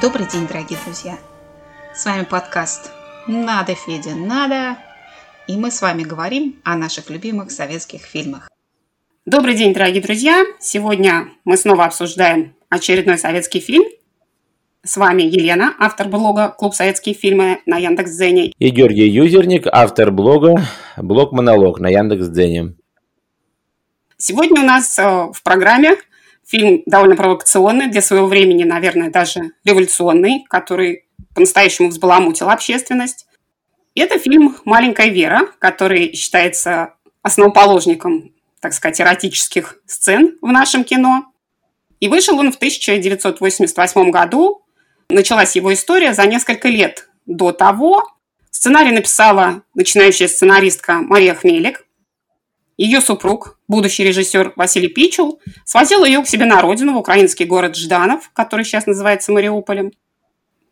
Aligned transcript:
Добрый 0.00 0.26
день, 0.26 0.46
дорогие 0.46 0.78
друзья! 0.82 1.18
С 1.94 2.06
вами 2.06 2.24
подкаст 2.24 2.90
«Надо, 3.26 3.74
Федя, 3.74 4.14
надо!» 4.14 4.78
И 5.46 5.58
мы 5.58 5.70
с 5.70 5.82
вами 5.82 6.04
говорим 6.04 6.58
о 6.64 6.74
наших 6.76 7.10
любимых 7.10 7.50
советских 7.50 8.00
фильмах. 8.00 8.48
Добрый 9.26 9.54
день, 9.54 9.74
дорогие 9.74 10.00
друзья! 10.00 10.46
Сегодня 10.58 11.28
мы 11.44 11.58
снова 11.58 11.84
обсуждаем 11.84 12.54
очередной 12.70 13.18
советский 13.18 13.60
фильм. 13.60 13.84
С 14.82 14.96
вами 14.96 15.22
Елена, 15.22 15.74
автор 15.78 16.08
блога 16.08 16.48
«Клуб 16.48 16.74
советские 16.74 17.14
фильмы» 17.14 17.60
на 17.66 17.76
Яндекс.Дзене. 17.76 18.54
И 18.58 18.70
Георгий 18.70 19.06
Юзерник, 19.06 19.66
автор 19.70 20.10
блога 20.10 20.66
«Блог 20.96 21.32
Монолог» 21.32 21.78
на 21.78 21.88
Яндекс.Дзене. 21.88 22.74
Сегодня 24.16 24.62
у 24.62 24.64
нас 24.64 24.98
э, 24.98 25.02
в 25.02 25.42
программе 25.42 25.96
Фильм 26.50 26.82
довольно 26.84 27.14
провокационный, 27.14 27.86
для 27.86 28.02
своего 28.02 28.26
времени, 28.26 28.64
наверное, 28.64 29.08
даже 29.08 29.52
революционный, 29.64 30.44
который 30.48 31.04
по-настоящему 31.32 31.90
взбаламутил 31.90 32.50
общественность. 32.50 33.28
И 33.94 34.00
это 34.00 34.18
фильм 34.18 34.56
«Маленькая 34.64 35.10
Вера», 35.10 35.42
который 35.60 36.12
считается 36.12 36.94
основоположником, 37.22 38.32
так 38.60 38.72
сказать, 38.72 39.00
эротических 39.00 39.80
сцен 39.86 40.38
в 40.40 40.48
нашем 40.48 40.82
кино. 40.82 41.26
И 42.00 42.08
вышел 42.08 42.36
он 42.36 42.50
в 42.50 42.56
1988 42.56 44.10
году. 44.10 44.64
Началась 45.08 45.54
его 45.54 45.72
история 45.72 46.14
за 46.14 46.26
несколько 46.26 46.66
лет 46.66 47.08
до 47.26 47.52
того. 47.52 48.08
Сценарий 48.50 48.90
написала 48.90 49.62
начинающая 49.74 50.26
сценаристка 50.26 50.94
Мария 50.94 51.34
Хмелик. 51.34 51.86
Ее 52.80 53.02
супруг, 53.02 53.58
будущий 53.68 54.04
режиссер 54.04 54.54
Василий 54.56 54.88
Пичул, 54.88 55.38
свозил 55.66 56.02
ее 56.02 56.22
к 56.22 56.26
себе 56.26 56.46
на 56.46 56.62
родину, 56.62 56.94
в 56.94 56.96
украинский 56.96 57.44
город 57.44 57.76
Жданов, 57.76 58.30
который 58.32 58.64
сейчас 58.64 58.86
называется 58.86 59.32
Мариуполем. 59.32 59.92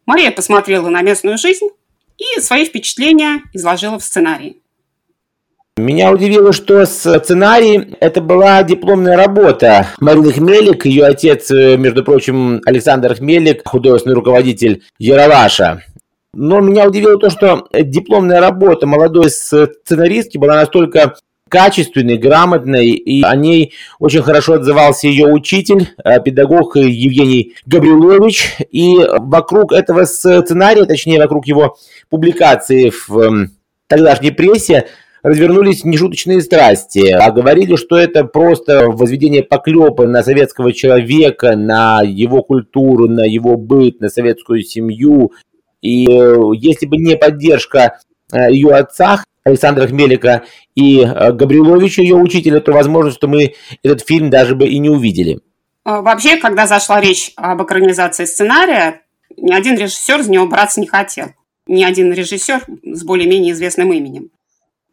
Мария 0.07 0.31
посмотрела 0.31 0.89
на 0.89 1.03
местную 1.03 1.37
жизнь 1.37 1.67
и 2.17 2.41
свои 2.41 2.65
впечатления 2.65 3.43
изложила 3.53 3.99
в 3.99 4.03
сценарии. 4.03 4.57
Меня 5.77 6.11
удивило, 6.11 6.55
что 6.55 6.87
сценарий– 6.87 7.95
это 8.01 8.23
была 8.23 8.63
дипломная 8.63 9.19
работа 9.19 9.89
Марины 10.01 10.33
Хмелик, 10.33 10.87
ее 10.87 11.05
отец, 11.05 11.51
между 11.51 12.05
прочим, 12.05 12.63
Александр 12.65 13.17
Хмелик, 13.17 13.69
художественный 13.69 14.15
руководитель 14.15 14.83
Яралаша. 14.99 15.83
Но 16.33 16.61
меня 16.61 16.87
удивило 16.87 17.19
то, 17.19 17.29
что 17.29 17.69
дипломная 17.73 18.41
работа 18.41 18.87
молодой 18.87 19.29
сценаристки 19.29 20.39
была 20.39 20.55
настолько 20.57 21.15
качественной, 21.49 22.19
грамотной, 22.19 22.89
и 22.91 23.23
о 23.23 23.35
ней 23.37 23.75
очень 23.99 24.23
хорошо 24.23 24.55
отзывался 24.55 25.09
ее 25.09 25.27
учитель, 25.27 25.89
э, 26.05 26.21
педагог 26.23 26.77
Евгений 26.77 27.55
Габрилович, 27.67 28.57
и 28.71 28.97
вокруг 29.19 29.73
этого 29.73 30.05
сценария, 30.05 30.85
точнее, 30.85 31.19
вокруг 31.19 31.47
его 31.47 31.77
публикации 32.11 32.93
в 33.09 33.49
тогдашней 33.89 34.31
прессе, 34.31 34.87
развернулись 35.23 35.85
нешуточные 35.85 36.41
страсти, 36.41 37.11
а 37.11 37.31
говорили, 37.31 37.77
что 37.77 37.99
это 37.99 38.25
просто 38.25 38.89
возведение 38.89 39.43
поклепа 39.43 40.07
на 40.07 40.23
советского 40.23 40.73
человека, 40.73 41.57
на 41.57 42.03
его 42.03 42.43
культуру, 42.43 43.09
на 43.09 43.25
его 43.25 43.57
быт, 43.57 44.01
на 44.01 44.09
советскую 44.09 44.63
семью. 44.63 45.33
И 45.81 46.07
э, 46.11 46.37
если 46.55 46.87
бы 46.87 46.97
не 46.97 47.17
поддержка 47.17 47.99
э, 48.33 48.53
ее 48.53 48.75
отца, 48.75 49.25
Александра 49.49 49.87
Хмелика 49.87 50.45
и 50.75 51.01
э, 51.01 51.33
Габриловича, 51.33 52.03
ее 52.03 52.17
учителя, 52.17 52.61
то 52.61 52.73
возможно, 52.73 53.11
что 53.11 53.29
мы 53.29 53.55
этот 53.83 54.07
фильм 54.07 54.31
даже 54.31 54.55
бы 54.55 54.67
и 54.67 54.79
не 54.79 54.89
увидели. 54.91 55.41
А, 55.85 56.03
вообще, 56.03 56.37
когда 56.37 56.67
зашла 56.67 57.01
речь 57.01 57.33
об 57.37 57.63
экранизации 57.63 58.25
сценария, 58.25 59.03
ни 59.37 59.53
один 59.53 59.77
режиссер 59.77 60.23
за 60.23 60.31
него 60.31 60.47
браться 60.47 60.81
не 60.81 60.87
хотел. 60.87 61.29
Ни 61.67 61.85
один 61.85 62.13
режиссер 62.13 62.65
с 62.83 63.05
более-менее 63.05 63.53
известным 63.53 63.93
именем. 63.93 64.31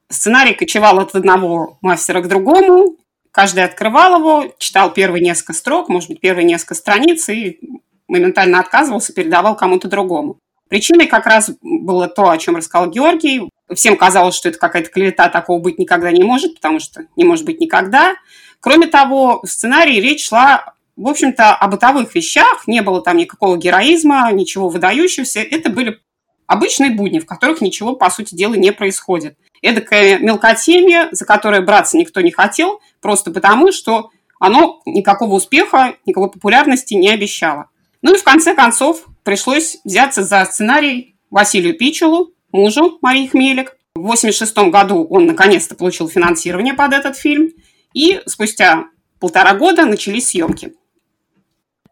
Сценарий 0.09 0.53
кочевал 0.53 0.99
от 0.99 1.15
одного 1.15 1.77
мастера 1.81 2.21
к 2.21 2.27
другому, 2.27 2.97
каждый 3.31 3.63
открывал 3.63 4.19
его, 4.19 4.53
читал 4.57 4.93
первые 4.93 5.23
несколько 5.23 5.53
строк, 5.53 5.89
может 5.89 6.09
быть, 6.09 6.21
первые 6.21 6.45
несколько 6.45 6.75
страниц 6.75 7.27
и 7.29 7.59
моментально 8.07 8.59
отказывался, 8.59 9.13
передавал 9.13 9.55
кому-то 9.55 9.87
другому. 9.87 10.37
Причиной 10.67 11.07
как 11.07 11.25
раз 11.25 11.51
было 11.61 12.07
то, 12.07 12.29
о 12.29 12.37
чем 12.37 12.55
рассказал 12.55 12.89
Георгий. 12.89 13.49
Всем 13.73 13.97
казалось, 13.97 14.35
что 14.35 14.49
это 14.49 14.57
какая-то 14.57 14.89
клевета, 14.89 15.29
такого 15.29 15.59
быть 15.59 15.79
никогда 15.79 16.11
не 16.11 16.23
может, 16.23 16.55
потому 16.55 16.79
что 16.79 17.05
не 17.15 17.23
может 17.23 17.45
быть 17.45 17.59
никогда. 17.59 18.15
Кроме 18.59 18.87
того, 18.87 19.41
в 19.43 19.47
сценарии 19.47 19.99
речь 19.99 20.27
шла, 20.27 20.73
в 20.95 21.07
общем-то, 21.07 21.53
о 21.53 21.67
бытовых 21.67 22.15
вещах. 22.15 22.63
Не 22.67 22.81
было 22.81 23.01
там 23.01 23.17
никакого 23.17 23.57
героизма, 23.57 24.31
ничего 24.31 24.69
выдающегося. 24.69 25.41
Это 25.41 25.69
были 25.69 25.99
обычные 26.47 26.91
будни, 26.91 27.19
в 27.19 27.25
которых 27.25 27.61
ничего, 27.61 27.95
по 27.95 28.09
сути 28.09 28.35
дела, 28.35 28.53
не 28.55 28.71
происходит. 28.71 29.37
Эдакая 29.61 30.19
мелкотемье, 30.19 31.09
за 31.11 31.25
которое 31.25 31.61
браться 31.61 31.97
никто 31.97 32.21
не 32.21 32.31
хотел, 32.31 32.81
просто 33.01 33.31
потому, 33.31 33.71
что 33.71 34.11
оно 34.39 34.81
никакого 34.85 35.35
успеха, 35.35 35.95
никакой 36.05 36.31
популярности 36.31 36.93
не 36.93 37.09
обещало. 37.09 37.69
Ну 38.01 38.13
и 38.13 38.17
в 38.17 38.23
конце 38.23 38.53
концов 38.53 39.05
пришлось 39.25 39.77
взяться 39.83 40.23
за 40.23 40.45
сценарий 40.45 41.17
Василию 41.29 41.77
Пичелу, 41.77 42.31
мужу 42.53 42.99
Марии 43.01 43.27
Хмелик. 43.27 43.75
В 43.95 43.99
1986 43.99 44.71
году 44.71 45.05
он 45.09 45.25
наконец-то 45.25 45.75
получил 45.75 46.07
финансирование 46.07 46.73
под 46.73 46.93
этот 46.93 47.17
фильм, 47.17 47.49
и 47.93 48.21
спустя 48.25 48.85
полтора 49.19 49.55
года 49.55 49.85
начались 49.85 50.29
съемки. 50.29 50.73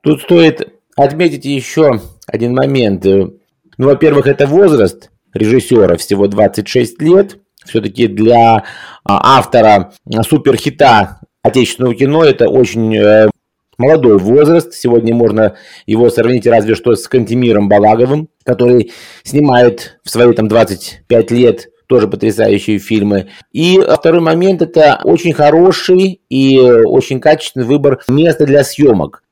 Тут 0.01 0.21
стоит 0.21 0.73
отметить 0.95 1.45
еще 1.45 2.01
один 2.27 2.53
момент. 2.53 3.03
Ну, 3.05 3.33
во-первых, 3.77 4.27
это 4.27 4.45
возраст 4.47 5.09
режиссера, 5.33 5.97
всего 5.97 6.27
26 6.27 7.01
лет. 7.01 7.39
Все-таки 7.65 8.07
для 8.07 8.57
а, 8.57 9.37
автора 9.37 9.93
суперхита 10.27 11.21
отечественного 11.41 11.95
кино 11.95 12.25
это 12.25 12.49
очень 12.49 12.93
э, 12.95 13.29
молодой 13.83 14.17
возраст. 14.17 14.73
Сегодня 14.73 15.13
можно 15.13 15.55
его 15.85 16.09
сравнить 16.09 16.47
разве 16.47 16.75
что 16.75 16.95
с 16.95 17.07
Кантемиром 17.07 17.67
Балаговым, 17.67 18.29
который 18.43 18.91
снимает 19.23 19.99
в 20.03 20.09
свои 20.09 20.31
там 20.33 20.47
25 20.47 21.31
лет 21.31 21.69
тоже 21.87 22.07
потрясающие 22.07 22.79
фильмы. 22.79 23.27
И 23.51 23.79
второй 23.79 24.21
момент– 24.21 24.61
это 24.63 24.99
очень 25.03 25.33
хороший 25.33 26.21
и 26.29 26.59
очень 26.59 27.19
качественный 27.19 27.65
выбор 27.65 27.99
места 28.07 28.45
для 28.45 28.63
съемок. 28.63 29.23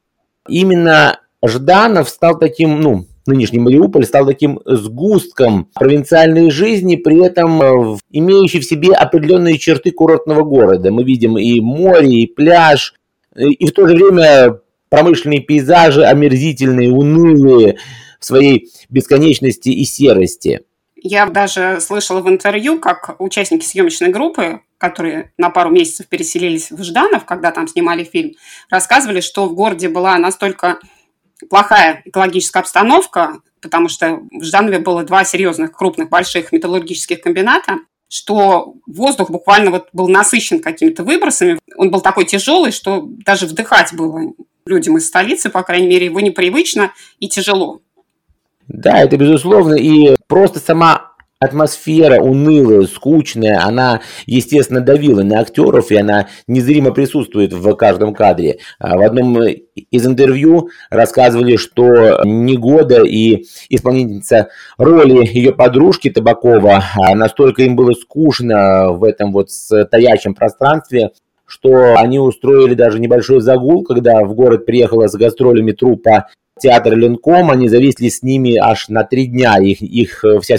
Именно 0.48 1.20
Жданов 1.44 2.10
стал 2.10 2.38
таким, 2.38 2.82
ну, 2.82 3.06
нынешний 3.26 3.60
Мариуполь 3.60 4.06
стал 4.06 4.26
таким 4.26 4.60
сгустком 4.66 5.70
провинциальной 5.74 6.52
жизни, 6.52 6.98
при 6.98 7.24
этом 7.26 7.62
э, 7.62 7.98
имеющий 8.12 8.60
в 8.60 8.66
себе 8.66 8.94
определенные 8.94 9.58
черты 9.58 9.92
курортного 9.92 10.44
города. 10.44 10.92
Мы 10.92 11.04
видим 11.04 11.38
и 11.38 11.60
море, 11.62 12.10
и 12.10 12.28
пляж, 12.28 12.96
и 13.36 13.66
в 13.66 13.72
то 13.72 13.88
же 13.88 13.96
время 13.96 14.60
промышленные 14.90 15.40
пейзажи 15.40 16.04
омерзительные, 16.04 16.92
унылые 16.92 17.78
в 18.20 18.26
своей 18.26 18.70
бесконечности 18.90 19.70
и 19.70 19.86
серости. 19.86 20.62
Я 20.96 21.26
даже 21.26 21.80
слышала 21.82 22.22
в 22.22 22.30
интервью, 22.30 22.80
как 22.80 23.16
участники 23.20 23.66
съемочной 23.66 24.10
группы, 24.10 24.62
которые 24.78 25.32
на 25.38 25.50
пару 25.50 25.72
месяцев 25.72 26.08
переселились 26.08 26.70
в 26.70 26.84
Жданов, 26.84 27.26
когда 27.26 27.52
там 27.52 27.68
снимали 27.68 28.04
фильм, 28.04 28.34
рассказывали, 28.70 29.22
что 29.22 29.48
в 29.48 29.56
городе 29.56 29.90
была 29.90 30.18
настолько 30.18 30.80
плохая 31.50 32.04
экологическая 32.06 32.60
обстановка, 32.60 33.40
потому 33.62 33.90
что 33.90 34.22
в 34.32 34.44
Жданове 34.44 34.80
было 34.80 35.04
два 35.04 35.24
серьезных, 35.24 35.72
крупных, 35.72 36.10
больших 36.10 36.52
металлургических 36.52 37.22
комбината, 37.22 37.80
что 38.12 38.74
воздух 38.86 39.32
буквально 39.32 39.72
вот 39.72 39.88
был 39.94 40.10
насыщен 40.10 40.60
какими-то 40.62 41.06
выбросами. 41.06 41.60
Он 41.78 41.92
был 41.92 42.02
такой 42.02 42.26
тяжелый, 42.26 42.74
что 42.74 43.08
даже 43.26 43.48
вдыхать 43.48 43.94
было 43.94 44.34
людям 44.66 44.98
из 44.98 45.08
столицы, 45.08 45.50
по 45.50 45.64
крайней 45.64 45.88
мере, 45.88 46.08
его 46.08 46.20
непривычно 46.20 46.92
и 47.20 47.30
тяжело. 47.30 47.80
Да, 48.68 48.98
это 49.00 49.16
безусловно. 49.16 49.76
И 49.76 50.18
просто 50.28 50.60
сама 50.60 51.11
атмосфера 51.42 52.22
унылая, 52.22 52.84
скучная, 52.84 53.66
она, 53.66 54.02
естественно, 54.28 54.80
давила 54.80 55.24
на 55.24 55.40
актеров, 55.40 55.92
и 55.92 55.98
она 55.98 56.28
незримо 56.48 56.92
присутствует 56.92 57.52
в 57.52 57.76
каждом 57.76 58.14
кадре. 58.14 58.60
А 58.80 58.96
в 58.96 59.02
одном 59.02 59.42
из 59.42 60.06
интервью 60.06 60.70
рассказывали, 60.92 61.56
что 61.56 62.22
Негода 62.24 63.04
и 63.04 63.46
исполнительница 63.70 64.50
роли 64.78 65.26
ее 65.26 65.52
подружки 65.52 66.12
Табакова, 66.12 66.84
а 66.96 67.16
настолько 67.16 67.64
им 67.64 67.76
было 67.76 67.94
скучно 67.94 68.92
в 68.92 69.04
этом 69.04 69.34
вот 69.34 69.50
стоящем 69.50 70.36
пространстве, 70.36 71.10
что 71.48 71.96
они 71.98 72.20
устроили 72.20 72.76
даже 72.76 73.00
небольшой 73.00 73.42
загул, 73.42 73.84
когда 73.84 74.24
в 74.24 74.36
город 74.36 74.68
приехала 74.68 75.08
с 75.08 75.16
гастролями 75.16 75.72
трупа 75.72 76.28
театр 76.62 76.96
Ленком, 76.96 77.50
они 77.50 77.68
зависли 77.68 78.10
с 78.10 78.22
ними 78.22 78.58
аж 78.58 78.90
на 78.90 79.04
три 79.04 79.26
дня, 79.26 79.58
их, 79.58 79.82
их 79.82 80.24
вся 80.42 80.58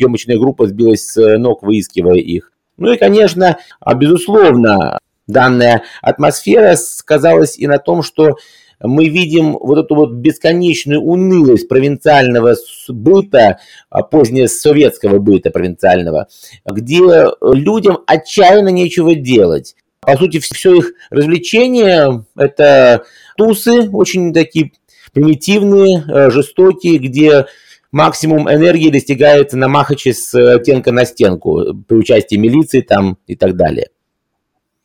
съемочная 0.00 0.38
группа 0.38 0.66
сбилась 0.66 1.04
с 1.04 1.38
ног, 1.38 1.62
выискивая 1.62 2.16
их. 2.16 2.52
Ну 2.78 2.92
и, 2.92 2.96
конечно, 2.96 3.58
а, 3.80 3.94
безусловно, 3.94 4.98
данная 5.26 5.82
атмосфера 6.00 6.74
сказалась 6.76 7.58
и 7.58 7.66
на 7.66 7.78
том, 7.78 8.02
что 8.02 8.36
мы 8.82 9.08
видим 9.08 9.58
вот 9.60 9.78
эту 9.78 9.94
вот 9.94 10.12
бесконечную 10.12 11.02
унылость 11.02 11.68
провинциального 11.68 12.54
быта, 12.88 13.58
а, 13.90 14.02
позднее 14.02 14.48
советского 14.48 15.18
быта 15.18 15.50
провинциального, 15.50 16.28
где 16.64 17.00
людям 17.42 17.98
отчаянно 18.06 18.68
нечего 18.68 19.14
делать. 19.14 19.76
По 20.00 20.16
сути, 20.16 20.38
все 20.38 20.76
их 20.76 20.92
развлечения– 21.10 22.24
это 22.36 23.04
тусы, 23.36 23.90
очень 23.90 24.32
такие 24.32 24.72
примитивные, 25.12 26.02
э, 26.08 26.30
жестокие, 26.30 26.96
где 26.96 27.44
максимум 27.92 28.50
энергии 28.50 28.90
достигается 28.90 29.56
на 29.56 29.68
махаче 29.68 30.12
с 30.12 30.34
оттенка 30.34 30.92
на 30.92 31.04
стенку 31.04 31.74
при 31.88 31.96
участии 31.96 32.36
милиции 32.36 32.80
там 32.80 33.18
и 33.26 33.36
так 33.36 33.56
далее. 33.56 33.90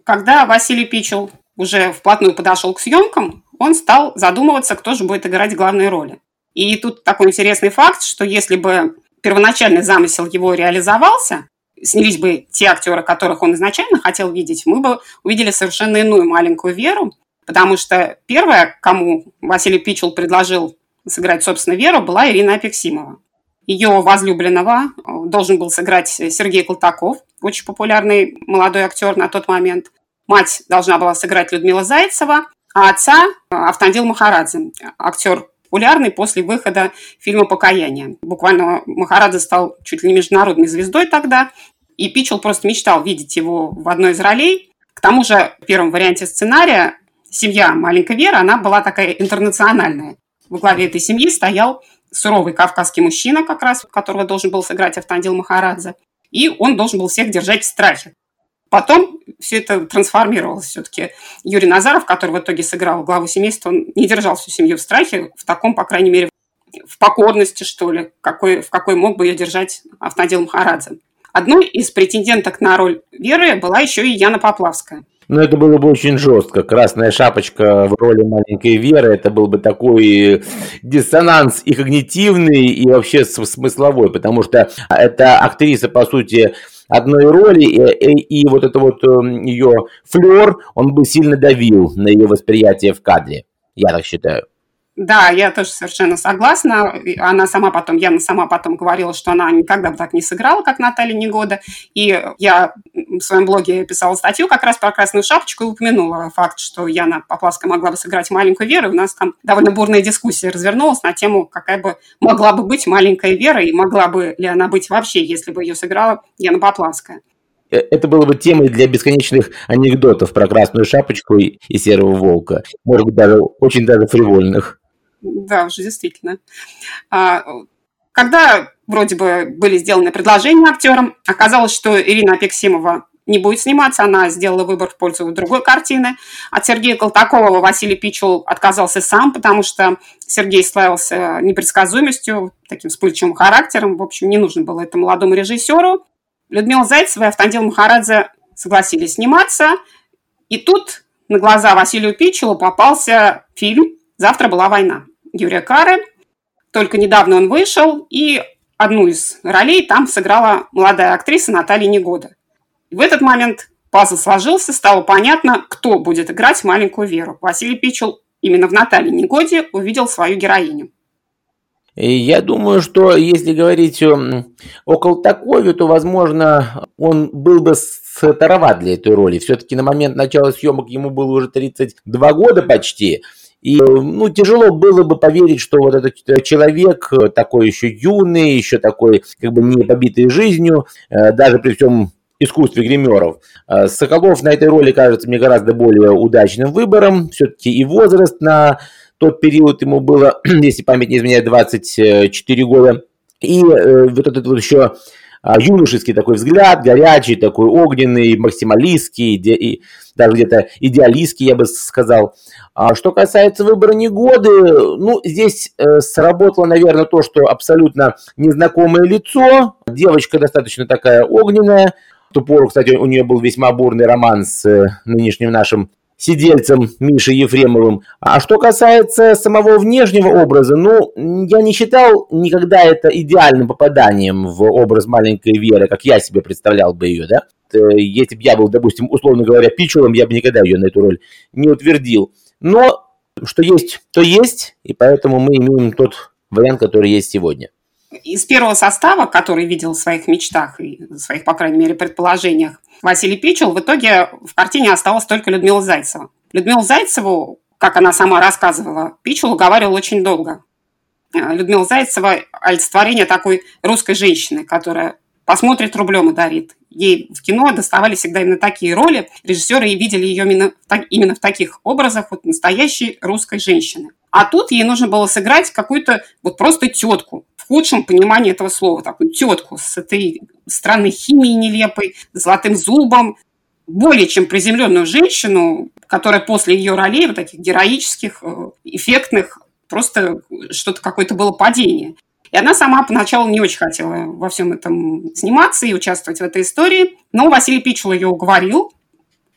Когда 0.03 0.45
Василий 0.45 0.85
Пичел 0.85 1.31
уже 1.57 1.91
вплотную 1.91 2.33
подошел 2.33 2.73
к 2.73 2.79
съемкам, 2.79 3.43
он 3.59 3.73
стал 3.75 4.13
задумываться, 4.15 4.75
кто 4.75 4.93
же 4.93 5.03
будет 5.03 5.25
играть 5.25 5.55
главные 5.55 5.89
роли. 5.89 6.19
И 6.53 6.75
тут 6.77 7.03
такой 7.03 7.27
интересный 7.27 7.69
факт, 7.69 8.01
что 8.01 8.23
если 8.23 8.55
бы 8.55 8.95
первоначальный 9.21 9.81
замысел 9.81 10.25
его 10.25 10.53
реализовался, 10.53 11.47
снялись 11.81 12.17
бы 12.17 12.47
те 12.51 12.67
актеры, 12.67 13.03
которых 13.03 13.41
он 13.43 13.53
изначально 13.53 13.99
хотел 13.99 14.31
видеть, 14.31 14.63
мы 14.65 14.79
бы 14.79 14.99
увидели 15.23 15.51
совершенно 15.51 15.97
иную 15.97 16.25
маленькую 16.25 16.73
Веру, 16.73 17.13
потому 17.45 17.77
что 17.77 18.17
первая, 18.25 18.77
кому 18.81 19.33
Василий 19.41 19.79
Пичел 19.79 20.11
предложил 20.11 20.77
сыграть, 21.07 21.43
собственно, 21.43 21.75
Веру, 21.75 22.01
была 22.01 22.29
Ирина 22.29 22.55
Апексимова. 22.55 23.19
Ее 23.67 24.01
возлюбленного 24.01 24.91
должен 25.25 25.57
был 25.57 25.71
сыграть 25.71 26.07
Сергей 26.07 26.63
Колтаков, 26.63 27.17
очень 27.41 27.65
популярный 27.65 28.37
молодой 28.45 28.83
актер 28.83 29.17
на 29.17 29.27
тот 29.27 29.47
момент. 29.47 29.87
Мать 30.27 30.63
должна 30.69 30.97
была 30.97 31.15
сыграть 31.15 31.51
Людмила 31.51 31.83
Зайцева, 31.83 32.47
а 32.73 32.89
отца– 32.89 33.25
Автандил 33.49 34.05
Махарадзе, 34.05 34.71
актер 34.97 35.47
популярный 35.75 36.09
после 36.09 36.41
выхода 36.41 36.91
фильма 37.19 37.45
«Покаяние». 37.45 38.15
Буквально 38.21 38.81
Махарадзе 38.85 39.39
стал 39.39 39.75
чуть 39.83 40.03
ли 40.03 40.09
не 40.09 40.15
международной 40.15 40.67
звездой 40.67 41.05
тогда, 41.05 41.51
и 41.97 42.09
Пичел 42.09 42.39
просто 42.39 42.67
мечтал 42.67 43.03
видеть 43.03 43.35
его 43.35 43.71
в 43.71 43.89
одной 43.89 44.11
из 44.11 44.19
ролей. 44.19 44.71
К 44.93 45.01
тому 45.01 45.23
же 45.23 45.53
в 45.59 45.65
первом 45.65 45.91
варианте 45.91 46.27
сценария 46.27 46.97
семья 47.29 47.73
маленькой 47.73 48.15
Веры, 48.15 48.37
она 48.37 48.57
была 48.57 48.81
такая 48.81 49.11
интернациональная. 49.11 50.15
В 50.49 50.59
главе 50.59 50.85
этой 50.85 50.99
семьи 50.99 51.29
стоял 51.29 51.83
суровый 52.11 52.53
кавказский 52.53 53.01
мужчина, 53.01 53.43
как 53.43 53.61
раз 53.61 53.85
которого 53.91 54.25
должен 54.25 54.51
был 54.51 54.63
сыграть 54.63 54.97
Автандил 54.97 55.35
Махарадзе, 55.35 55.95
и 56.31 56.49
он 56.49 56.77
должен 56.77 56.99
был 56.99 57.07
всех 57.07 57.29
держать 57.29 57.63
в 57.63 57.67
страхе. 57.67 58.13
Потом 58.69 59.19
все 59.39 59.57
это 59.57 59.85
трансформировалось 59.85 60.65
все-таки. 60.65 61.11
Юрий 61.43 61.67
Назаров, 61.67 62.05
который 62.05 62.31
в 62.31 62.39
итоге 62.39 62.63
сыграл 62.63 63.03
главу 63.03 63.27
семейства, 63.27 63.69
он 63.69 63.87
не 63.95 64.07
держал 64.07 64.35
всю 64.35 64.51
семью 64.51 64.77
в 64.77 64.81
страхе, 64.81 65.31
в 65.37 65.45
таком, 65.45 65.75
по 65.75 65.85
крайней 65.85 66.09
мере, 66.09 66.29
в 66.85 66.97
покорности, 66.97 67.63
что 67.63 67.91
ли, 67.91 68.11
какой, 68.21 68.61
в 68.61 68.69
какой 68.69 68.95
мог 68.95 69.17
бы 69.17 69.27
ее 69.27 69.35
держать 69.35 69.83
Автодил 69.99 70.41
Махарадзе. 70.41 70.99
Одной 71.31 71.65
из 71.67 71.91
претенденток 71.91 72.59
на 72.59 72.77
роль 72.77 73.01
Веры 73.11 73.55
была 73.55 73.79
еще 73.79 74.05
и 74.05 74.11
Яна 74.11 74.39
Поплавская. 74.39 75.03
Ну, 75.27 75.41
это 75.41 75.57
было 75.57 75.77
бы 75.77 75.89
очень 75.89 76.17
жестко. 76.17 76.63
Красная 76.63 77.11
шапочка 77.11 77.87
в 77.87 77.95
роли 77.95 78.23
маленькой 78.23 78.77
Веры, 78.77 79.13
это 79.13 79.31
был 79.31 79.47
бы 79.47 79.57
такой 79.57 80.43
диссонанс 80.83 81.61
и 81.65 81.73
когнитивный, 81.73 82.65
и 82.65 82.87
вообще 82.87 83.25
смысловой, 83.25 84.11
потому 84.11 84.43
что 84.43 84.69
эта 84.89 85.39
актриса, 85.39 85.89
по 85.89 86.05
сути, 86.05 86.53
одной 86.87 87.25
роли, 87.25 87.63
и, 87.63 88.11
и, 88.11 88.41
и 88.41 88.47
вот 88.47 88.63
это 88.63 88.79
вот 88.79 89.03
эм, 89.03 89.43
ее 89.43 89.73
флер, 90.03 90.57
он 90.75 90.93
бы 90.93 91.05
сильно 91.05 91.37
давил 91.37 91.91
на 91.95 92.09
ее 92.09 92.27
восприятие 92.27 92.93
в 92.93 93.01
кадре, 93.01 93.45
я 93.75 93.89
так 93.89 94.05
считаю. 94.05 94.45
Да, 94.95 95.29
я 95.29 95.51
тоже 95.51 95.71
совершенно 95.71 96.15
согласна. 96.15 96.93
Она 97.19 97.47
сама 97.47 97.69
потом, 97.69 97.97
Яна 97.97 98.19
сама 98.19 98.47
потом 98.47 98.77
говорила, 98.77 99.13
что 99.13 99.31
она 99.31 99.51
никогда 99.51 99.91
бы 99.91 99.97
так 99.97 100.13
не 100.13 100.21
сыграла, 100.21 100.61
как 100.63 100.79
Наталья 100.79 101.13
Негода. 101.13 101.59
И 101.93 102.23
я 102.37 102.73
в 102.93 103.19
своем 103.19 103.45
блоге 103.45 103.83
писала 103.85 104.15
статью 104.15 104.47
как 104.47 104.63
раз 104.63 104.77
про 104.77 104.93
«Красную 104.93 105.23
шапочку» 105.23 105.65
и 105.65 105.67
упомянула 105.67 106.31
факт, 106.33 106.59
что 106.59 106.87
Яна 106.87 107.23
Поплавская 107.27 107.69
могла 107.69 107.91
бы 107.91 107.97
сыграть 107.97 108.31
маленькую 108.31 108.69
Веру. 108.69 108.89
У 108.89 108.93
нас 108.93 109.13
там 109.13 109.33
довольно 109.43 109.71
бурная 109.71 110.01
дискуссия 110.01 110.49
развернулась 110.49 111.03
на 111.03 111.11
тему, 111.11 111.45
какая 111.45 111.81
бы 111.81 111.97
могла 112.21 112.53
бы 112.53 112.63
быть 112.63 112.87
маленькая 112.87 113.33
Вера, 113.33 113.61
и 113.61 113.73
могла 113.73 114.07
бы 114.07 114.33
ли 114.37 114.47
она 114.47 114.69
быть 114.69 114.89
вообще, 114.89 115.25
если 115.25 115.51
бы 115.51 115.61
ее 115.61 115.75
сыграла 115.75 116.21
Яна 116.37 116.59
Поплавская 116.59 117.19
э, 117.69 117.79
это 117.91 118.07
было 118.07 118.25
бы 118.25 118.35
темой 118.35 118.69
для 118.69 118.87
бесконечных 118.87 119.51
анекдотов 119.67 120.31
про 120.31 120.47
красную 120.47 120.85
шапочку 120.85 121.35
и, 121.37 121.59
и 121.67 121.77
серого 121.77 122.15
волка. 122.15 122.63
Может 122.85 123.07
быть, 123.07 123.15
даже 123.15 123.41
очень 123.41 123.85
даже 123.85 124.07
фривольных. 124.07 124.79
Да, 125.25 125.65
уже 125.65 125.83
действительно. 125.83 126.37
А, 127.09 127.43
когда 128.11 128.71
вроде 128.87 129.15
бы 129.15 129.53
были 129.57 129.77
сделаны 129.77 130.11
предложения 130.11 130.69
актерам, 130.69 131.15
оказалось, 131.25 131.71
что 131.71 131.99
Ирина 132.01 132.33
Апексимова 132.33 133.07
не 133.25 133.39
будет 133.39 133.59
сниматься, 133.59 134.03
она 134.03 134.29
сделала 134.29 134.63
выбор 134.63 134.89
в 134.89 134.97
пользу 134.97 135.31
другой 135.31 135.63
картины. 135.63 136.15
От 136.51 136.65
Сергея 136.65 136.95
Колтакова 136.95 137.59
Василий 137.59 137.95
Пичул 137.95 138.43
отказался 138.45 139.01
сам, 139.01 139.33
потому 139.33 139.63
что 139.63 139.97
Сергей 140.19 140.63
славился 140.63 141.39
непредсказуемостью, 141.41 142.53
таким 142.69 142.89
вспыльчивым 142.89 143.33
характером. 143.33 143.97
В 143.97 144.03
общем, 144.03 144.29
не 144.29 144.37
нужно 144.37 144.63
было 144.63 144.81
это 144.81 144.97
молодому 144.97 145.33
режиссеру. 145.33 146.05
Людмила 146.49 146.85
Зайцева 146.85 147.23
и 147.23 147.27
Автандил 147.27 147.63
Махарадзе 147.63 148.29
согласились 148.53 149.13
сниматься. 149.13 149.71
И 150.49 150.59
тут 150.59 151.03
на 151.27 151.39
глаза 151.39 151.73
Василию 151.73 152.15
Пичулу 152.15 152.55
попался 152.55 153.45
фильм 153.55 153.95
«Завтра 154.17 154.47
была 154.47 154.69
война». 154.69 155.05
Юрия 155.37 155.61
Кары. 155.61 156.03
Только 156.71 156.97
недавно 156.97 157.37
он 157.37 157.49
вышел, 157.49 158.07
и 158.09 158.41
одну 158.77 159.07
из 159.07 159.39
ролей 159.43 159.85
там 159.85 160.07
сыграла 160.07 160.67
молодая 160.71 161.13
актриса 161.13 161.51
Наталья 161.51 161.87
Негода. 161.87 162.35
В 162.91 162.99
этот 163.01 163.21
момент 163.21 163.69
пазл 163.91 164.17
сложился, 164.17 164.73
стало 164.73 165.01
понятно, 165.01 165.65
кто 165.69 165.99
будет 165.99 166.31
играть 166.31 166.63
маленькую 166.63 167.07
Веру. 167.07 167.37
Василий 167.41 167.77
Пичел 167.77 168.19
именно 168.41 168.67
в 168.67 168.73
Наталье 168.73 169.11
Негоде 169.11 169.67
увидел 169.71 170.07
свою 170.07 170.37
героиню. 170.37 170.91
Я 171.95 172.41
думаю, 172.41 172.81
что 172.81 173.15
если 173.15 173.53
говорить 173.53 174.03
о 174.03 174.97
Колтакове, 174.97 175.73
то, 175.73 175.87
возможно, 175.87 176.87
он 176.97 177.29
был 177.31 177.61
бы 177.61 177.73
староват 177.75 178.79
для 178.79 178.95
этой 178.95 179.13
роли. 179.13 179.39
Все-таки 179.39 179.77
на 179.77 179.83
момент 179.83 180.17
начала 180.17 180.51
съемок 180.51 180.89
ему 180.89 181.09
было 181.09 181.31
уже 181.31 181.47
32 181.47 182.33
года 182.33 182.63
почти. 182.63 183.23
И 183.65 183.77
ну, 183.77 184.29
тяжело 184.29 184.69
было 184.69 185.01
бы 185.01 185.17
поверить, 185.17 185.59
что 185.59 185.79
вот 185.79 185.95
этот 185.95 186.13
человек 186.43 187.11
э, 187.11 187.29
такой 187.29 187.65
еще 187.65 187.89
юный, 187.89 188.51
еще 188.51 188.77
такой 188.77 189.23
как 189.41 189.53
бы 189.53 189.63
не 189.63 189.83
побитый 189.83 190.29
жизнью, 190.29 190.85
э, 191.09 191.31
даже 191.31 191.57
при 191.57 191.73
всем 191.73 192.11
искусстве 192.39 192.85
гримеров. 192.85 193.37
Э, 193.67 193.87
Соколов 193.87 194.43
на 194.43 194.49
этой 194.49 194.67
роли 194.67 194.91
кажется 194.91 195.27
мне 195.27 195.39
гораздо 195.39 195.73
более 195.73 196.11
удачным 196.11 196.73
выбором. 196.73 197.29
Все-таки 197.29 197.71
и 197.71 197.83
возраст 197.85 198.39
на 198.39 198.77
тот 199.17 199.41
период 199.41 199.81
ему 199.81 199.99
было, 199.99 200.39
если 200.45 200.83
память 200.83 201.09
не 201.09 201.17
изменяет, 201.17 201.45
24 201.45 202.65
года. 202.65 203.01
И 203.41 203.63
вот 203.63 204.27
этот 204.27 204.45
вот 204.45 204.57
еще 204.57 204.93
юношеский 205.59 206.13
такой 206.13 206.35
взгляд, 206.35 206.83
горячий, 206.83 207.35
такой 207.35 207.67
огненный, 207.67 208.37
максималистский, 208.37 209.35
и 209.35 209.83
даже 210.15 210.33
где-то 210.33 210.67
идеалистский, 210.79 211.45
я 211.45 211.55
бы 211.55 211.65
сказал. 211.65 212.35
А 212.73 212.95
что 212.95 213.11
касается 213.11 213.63
выбора 213.63 213.93
негоды, 213.93 214.49
ну, 214.49 215.21
здесь 215.23 215.73
э, 215.77 215.99
сработало, 215.99 216.65
наверное, 216.65 217.05
то, 217.05 217.21
что 217.21 217.41
абсолютно 217.47 218.15
незнакомое 218.37 219.03
лицо, 219.03 219.75
девочка 219.87 220.39
достаточно 220.39 220.87
такая 220.87 221.23
огненная, 221.23 221.93
в 222.29 222.33
ту 222.33 222.41
пору, 222.41 222.67
кстати, 222.67 222.95
у 222.95 223.05
нее 223.05 223.23
был 223.23 223.39
весьма 223.39 223.71
бурный 223.71 224.05
роман 224.05 224.45
с 224.45 224.65
э, 224.65 224.85
нынешним 225.05 225.51
нашим 225.51 225.91
сидельцем 226.17 226.89
Мишей 226.99 227.37
Ефремовым. 227.37 228.01
А 228.19 228.39
что 228.39 228.57
касается 228.57 229.35
самого 229.35 229.77
внешнего 229.77 230.29
образа, 230.41 230.75
ну, 230.75 231.11
я 231.15 231.61
не 231.61 231.73
считал 231.73 232.27
никогда 232.31 232.81
это 232.83 233.09
идеальным 233.09 233.67
попаданием 233.67 234.47
в 234.47 234.63
образ 234.63 235.05
маленькой 235.05 235.57
Веры, 235.59 235.87
как 235.87 236.05
я 236.05 236.19
себе 236.19 236.41
представлял 236.41 236.93
бы 236.93 237.07
ее, 237.07 237.27
да. 237.27 237.43
Э, 237.73 237.97
если 237.97 238.35
бы 238.35 238.41
я 238.41 238.55
был, 238.55 238.69
допустим, 238.69 239.07
условно 239.09 239.43
говоря, 239.43 239.69
Пичулом, 239.69 240.13
я 240.13 240.27
бы 240.27 240.33
никогда 240.33 240.61
ее 240.63 240.77
на 240.77 240.87
эту 240.87 241.01
роль 241.01 241.19
не 241.53 241.69
утвердил. 241.69 242.31
Но 242.61 243.05
что 243.43 243.61
есть, 243.61 244.01
то 244.11 244.21
есть, 244.21 244.77
и 244.83 244.93
поэтому 244.93 245.39
мы 245.39 245.55
имеем 245.57 245.91
тот 245.91 246.31
вариант, 246.49 246.79
который 246.79 247.09
есть 247.09 247.31
сегодня. 247.31 247.69
Из 248.23 248.45
первого 248.45 248.73
состава, 248.73 249.25
который 249.25 249.65
видел 249.65 249.93
в 249.93 249.97
своих 249.97 250.27
мечтах 250.27 250.79
и 250.79 251.05
в 251.09 251.17
своих, 251.17 251.43
по 251.43 251.53
крайней 251.53 251.77
мере, 251.77 251.95
предположениях, 251.95 252.81
Василий 253.01 253.37
Пичел, 253.37 253.71
в 253.71 253.79
итоге 253.79 254.29
в 254.43 254.53
картине 254.55 254.91
осталась 254.91 255.25
только 255.25 255.51
Людмила 255.51 255.81
Зайцева. 255.81 256.29
Людмилу 256.53 256.81
Зайцеву, 256.81 257.59
как 257.77 257.97
она 257.97 258.13
сама 258.13 258.39
рассказывала, 258.39 259.17
Пичел 259.21 259.51
уговаривал 259.51 259.93
очень 259.93 260.23
долго. 260.23 260.63
Людмила 261.33 261.85
Зайцева– 261.85 262.37
олицетворение 262.51 263.25
такой 263.25 263.63
русской 263.83 264.15
женщины, 264.15 264.63
которая 264.63 265.17
посмотрит 265.45 265.95
рублем 265.95 266.29
и 266.29 266.33
дарит. 266.33 266.75
Ей 266.89 267.29
в 267.33 267.41
кино 267.41 267.71
доставали 267.71 268.15
всегда 268.15 268.41
именно 268.41 268.57
такие 268.57 268.93
роли. 268.93 269.29
Режиссеры 269.43 269.93
видели 269.93 270.25
ее 270.25 270.43
именно 270.43 270.71
в, 270.87 270.95
именно 271.09 271.35
в 271.35 271.39
таких 271.39 271.79
образах 271.83 272.27
вот 272.31 272.45
настоящей 272.45 273.17
русской 273.21 273.59
женщины. 273.59 274.11
А 274.31 274.45
тут 274.45 274.71
ей 274.71 274.83
нужно 274.83 275.07
было 275.07 275.27
сыграть 275.27 275.71
какую-то 275.71 276.23
вот 276.43 276.57
просто 276.57 276.87
тетку, 276.87 277.45
в 277.55 277.67
худшем 277.67 278.03
понимании 278.03 278.51
этого 278.51 278.69
слова, 278.69 279.01
такую 279.01 279.31
тетку 279.31 279.77
с 279.77 279.97
этой 279.97 280.41
странной 280.67 281.11
химией 281.11 281.55
нелепой, 281.55 282.15
золотым 282.33 282.75
зубом, 282.75 283.37
более 283.87 284.27
чем 284.27 284.45
приземленную 284.45 285.05
женщину, 285.05 285.89
которая 286.07 286.41
после 286.41 286.75
ее 286.75 286.95
ролей, 286.95 287.27
вот 287.27 287.35
таких 287.35 287.59
героических, 287.59 288.39
э, 288.41 288.69
эффектных, 288.83 289.59
просто 289.87 290.41
что-то 290.71 291.01
какое-то 291.01 291.35
было 291.35 291.51
падение. 291.51 292.15
И 292.55 292.57
она 292.57 292.73
сама 292.73 293.03
поначалу 293.03 293.49
не 293.49 293.59
очень 293.59 293.79
хотела 293.79 294.27
во 294.27 294.47
всем 294.47 294.71
этом 294.71 295.35
сниматься 295.35 295.85
и 295.85 295.93
участвовать 295.93 296.39
в 296.39 296.41
этой 296.41 296.61
истории. 296.61 297.17
Но 297.33 297.49
Василий 297.49 297.81
Пичул 297.81 298.13
ее 298.13 298.29
уговорил. 298.29 298.93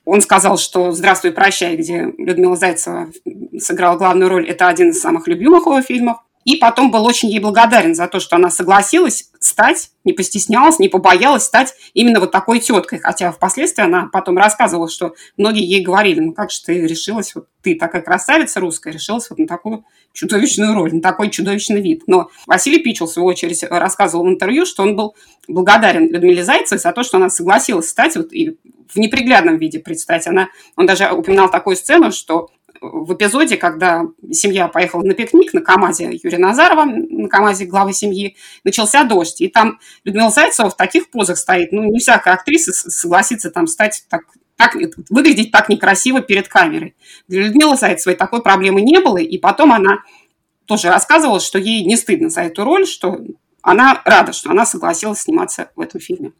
Он 0.04 0.20
сказал, 0.20 0.58
что 0.58 0.90
«Здравствуй, 0.90 1.30
прощай», 1.30 1.76
где 1.76 2.12
Людмила 2.18 2.56
Зайцева 2.56 3.12
сыграла 3.56 3.96
главную 3.96 4.28
роль, 4.28 4.48
это 4.48 4.66
один 4.66 4.90
из 4.90 5.00
самых 5.00 5.28
любимых 5.28 5.66
его 5.66 5.80
фильмов. 5.80 6.16
И 6.48 6.56
потом 6.56 6.90
был 6.90 7.04
очень 7.04 7.28
ей 7.28 7.40
благодарен 7.40 7.94
за 7.94 8.08
то, 8.08 8.20
что 8.20 8.36
она 8.36 8.48
согласилась 8.48 9.30
стать, 9.38 9.90
не 10.04 10.14
постеснялась, 10.14 10.78
не 10.78 10.88
побоялась 10.88 11.42
стать 11.42 11.74
именно 11.92 12.20
вот 12.20 12.32
такой 12.32 12.58
теткой. 12.58 13.00
Хотя 13.00 13.32
впоследствии 13.32 13.84
она 13.84 14.08
потом 14.10 14.38
рассказывала, 14.38 14.88
что 14.88 15.14
многие 15.36 15.66
ей 15.66 15.84
говорили, 15.84 16.20
ну 16.20 16.32
как 16.32 16.50
же 16.50 16.62
ты 16.64 16.86
решилась, 16.86 17.34
вот 17.34 17.48
ты 17.60 17.74
такая 17.74 18.00
красавица 18.00 18.60
русская, 18.60 18.94
решилась 18.94 19.28
вот 19.28 19.38
на 19.38 19.46
такую 19.46 19.84
чудовищную 20.14 20.72
роль, 20.72 20.94
на 20.94 21.02
такой 21.02 21.28
чудовищный 21.28 21.82
вид. 21.82 22.04
Но 22.06 22.30
Василий 22.46 22.78
Пичел, 22.78 23.04
в 23.08 23.10
свою 23.10 23.28
очередь, 23.28 23.62
рассказывал 23.64 24.24
в 24.24 24.28
интервью, 24.30 24.64
что 24.64 24.84
он 24.84 24.96
был 24.96 25.16
благодарен 25.48 26.10
Людмиле 26.10 26.42
Зайцевой 26.42 26.78
за 26.78 26.92
то, 26.92 27.02
что 27.02 27.18
она 27.18 27.28
согласилась 27.28 27.90
стать 27.90 28.16
вот 28.16 28.32
и 28.32 28.56
в 28.88 28.96
неприглядном 28.96 29.58
виде 29.58 29.80
предстать. 29.80 30.26
Она, 30.26 30.48
он 30.76 30.86
даже 30.86 31.10
упоминал 31.12 31.50
такую 31.50 31.76
сцену, 31.76 32.10
что 32.10 32.48
в 32.80 33.14
эпизоде, 33.14 33.56
когда 33.56 34.04
семья 34.30 34.68
поехала 34.68 35.02
на 35.02 35.14
пикник 35.14 35.52
на 35.52 35.60
КАМАЗе 35.60 36.10
Юрия 36.22 36.38
Назарова, 36.38 36.84
на 36.84 37.28
КАМАЗе 37.28 37.66
главы 37.66 37.92
семьи, 37.92 38.36
начался 38.64 39.04
дождь. 39.04 39.40
И 39.40 39.48
там 39.48 39.80
Людмила 40.04 40.30
Зайцева 40.30 40.70
в 40.70 40.76
таких 40.76 41.10
позах 41.10 41.38
стоит. 41.38 41.72
Ну, 41.72 41.84
не 41.84 41.98
всякая 41.98 42.34
актриса 42.34 42.72
согласится 42.72 43.50
там 43.50 43.66
стать 43.66 44.04
так, 44.08 44.22
так, 44.56 44.76
выглядеть 45.10 45.50
так 45.50 45.68
некрасиво 45.68 46.20
перед 46.20 46.48
камерой. 46.48 46.94
Для 47.26 47.42
Людмилы 47.42 47.76
Зайцевой 47.76 48.16
такой 48.16 48.42
проблемы 48.42 48.80
не 48.80 49.00
было. 49.00 49.18
И 49.18 49.38
потом 49.38 49.72
она 49.72 50.02
тоже 50.66 50.88
рассказывала, 50.88 51.40
что 51.40 51.58
ей 51.58 51.84
не 51.84 51.96
стыдно 51.96 52.28
за 52.28 52.42
эту 52.42 52.64
роль, 52.64 52.86
что 52.86 53.18
она 53.62 54.02
рада, 54.04 54.32
что 54.32 54.50
она 54.50 54.64
согласилась 54.66 55.20
сниматься 55.20 55.70
в 55.74 55.80
этом 55.80 56.00
фильме. 56.00 56.32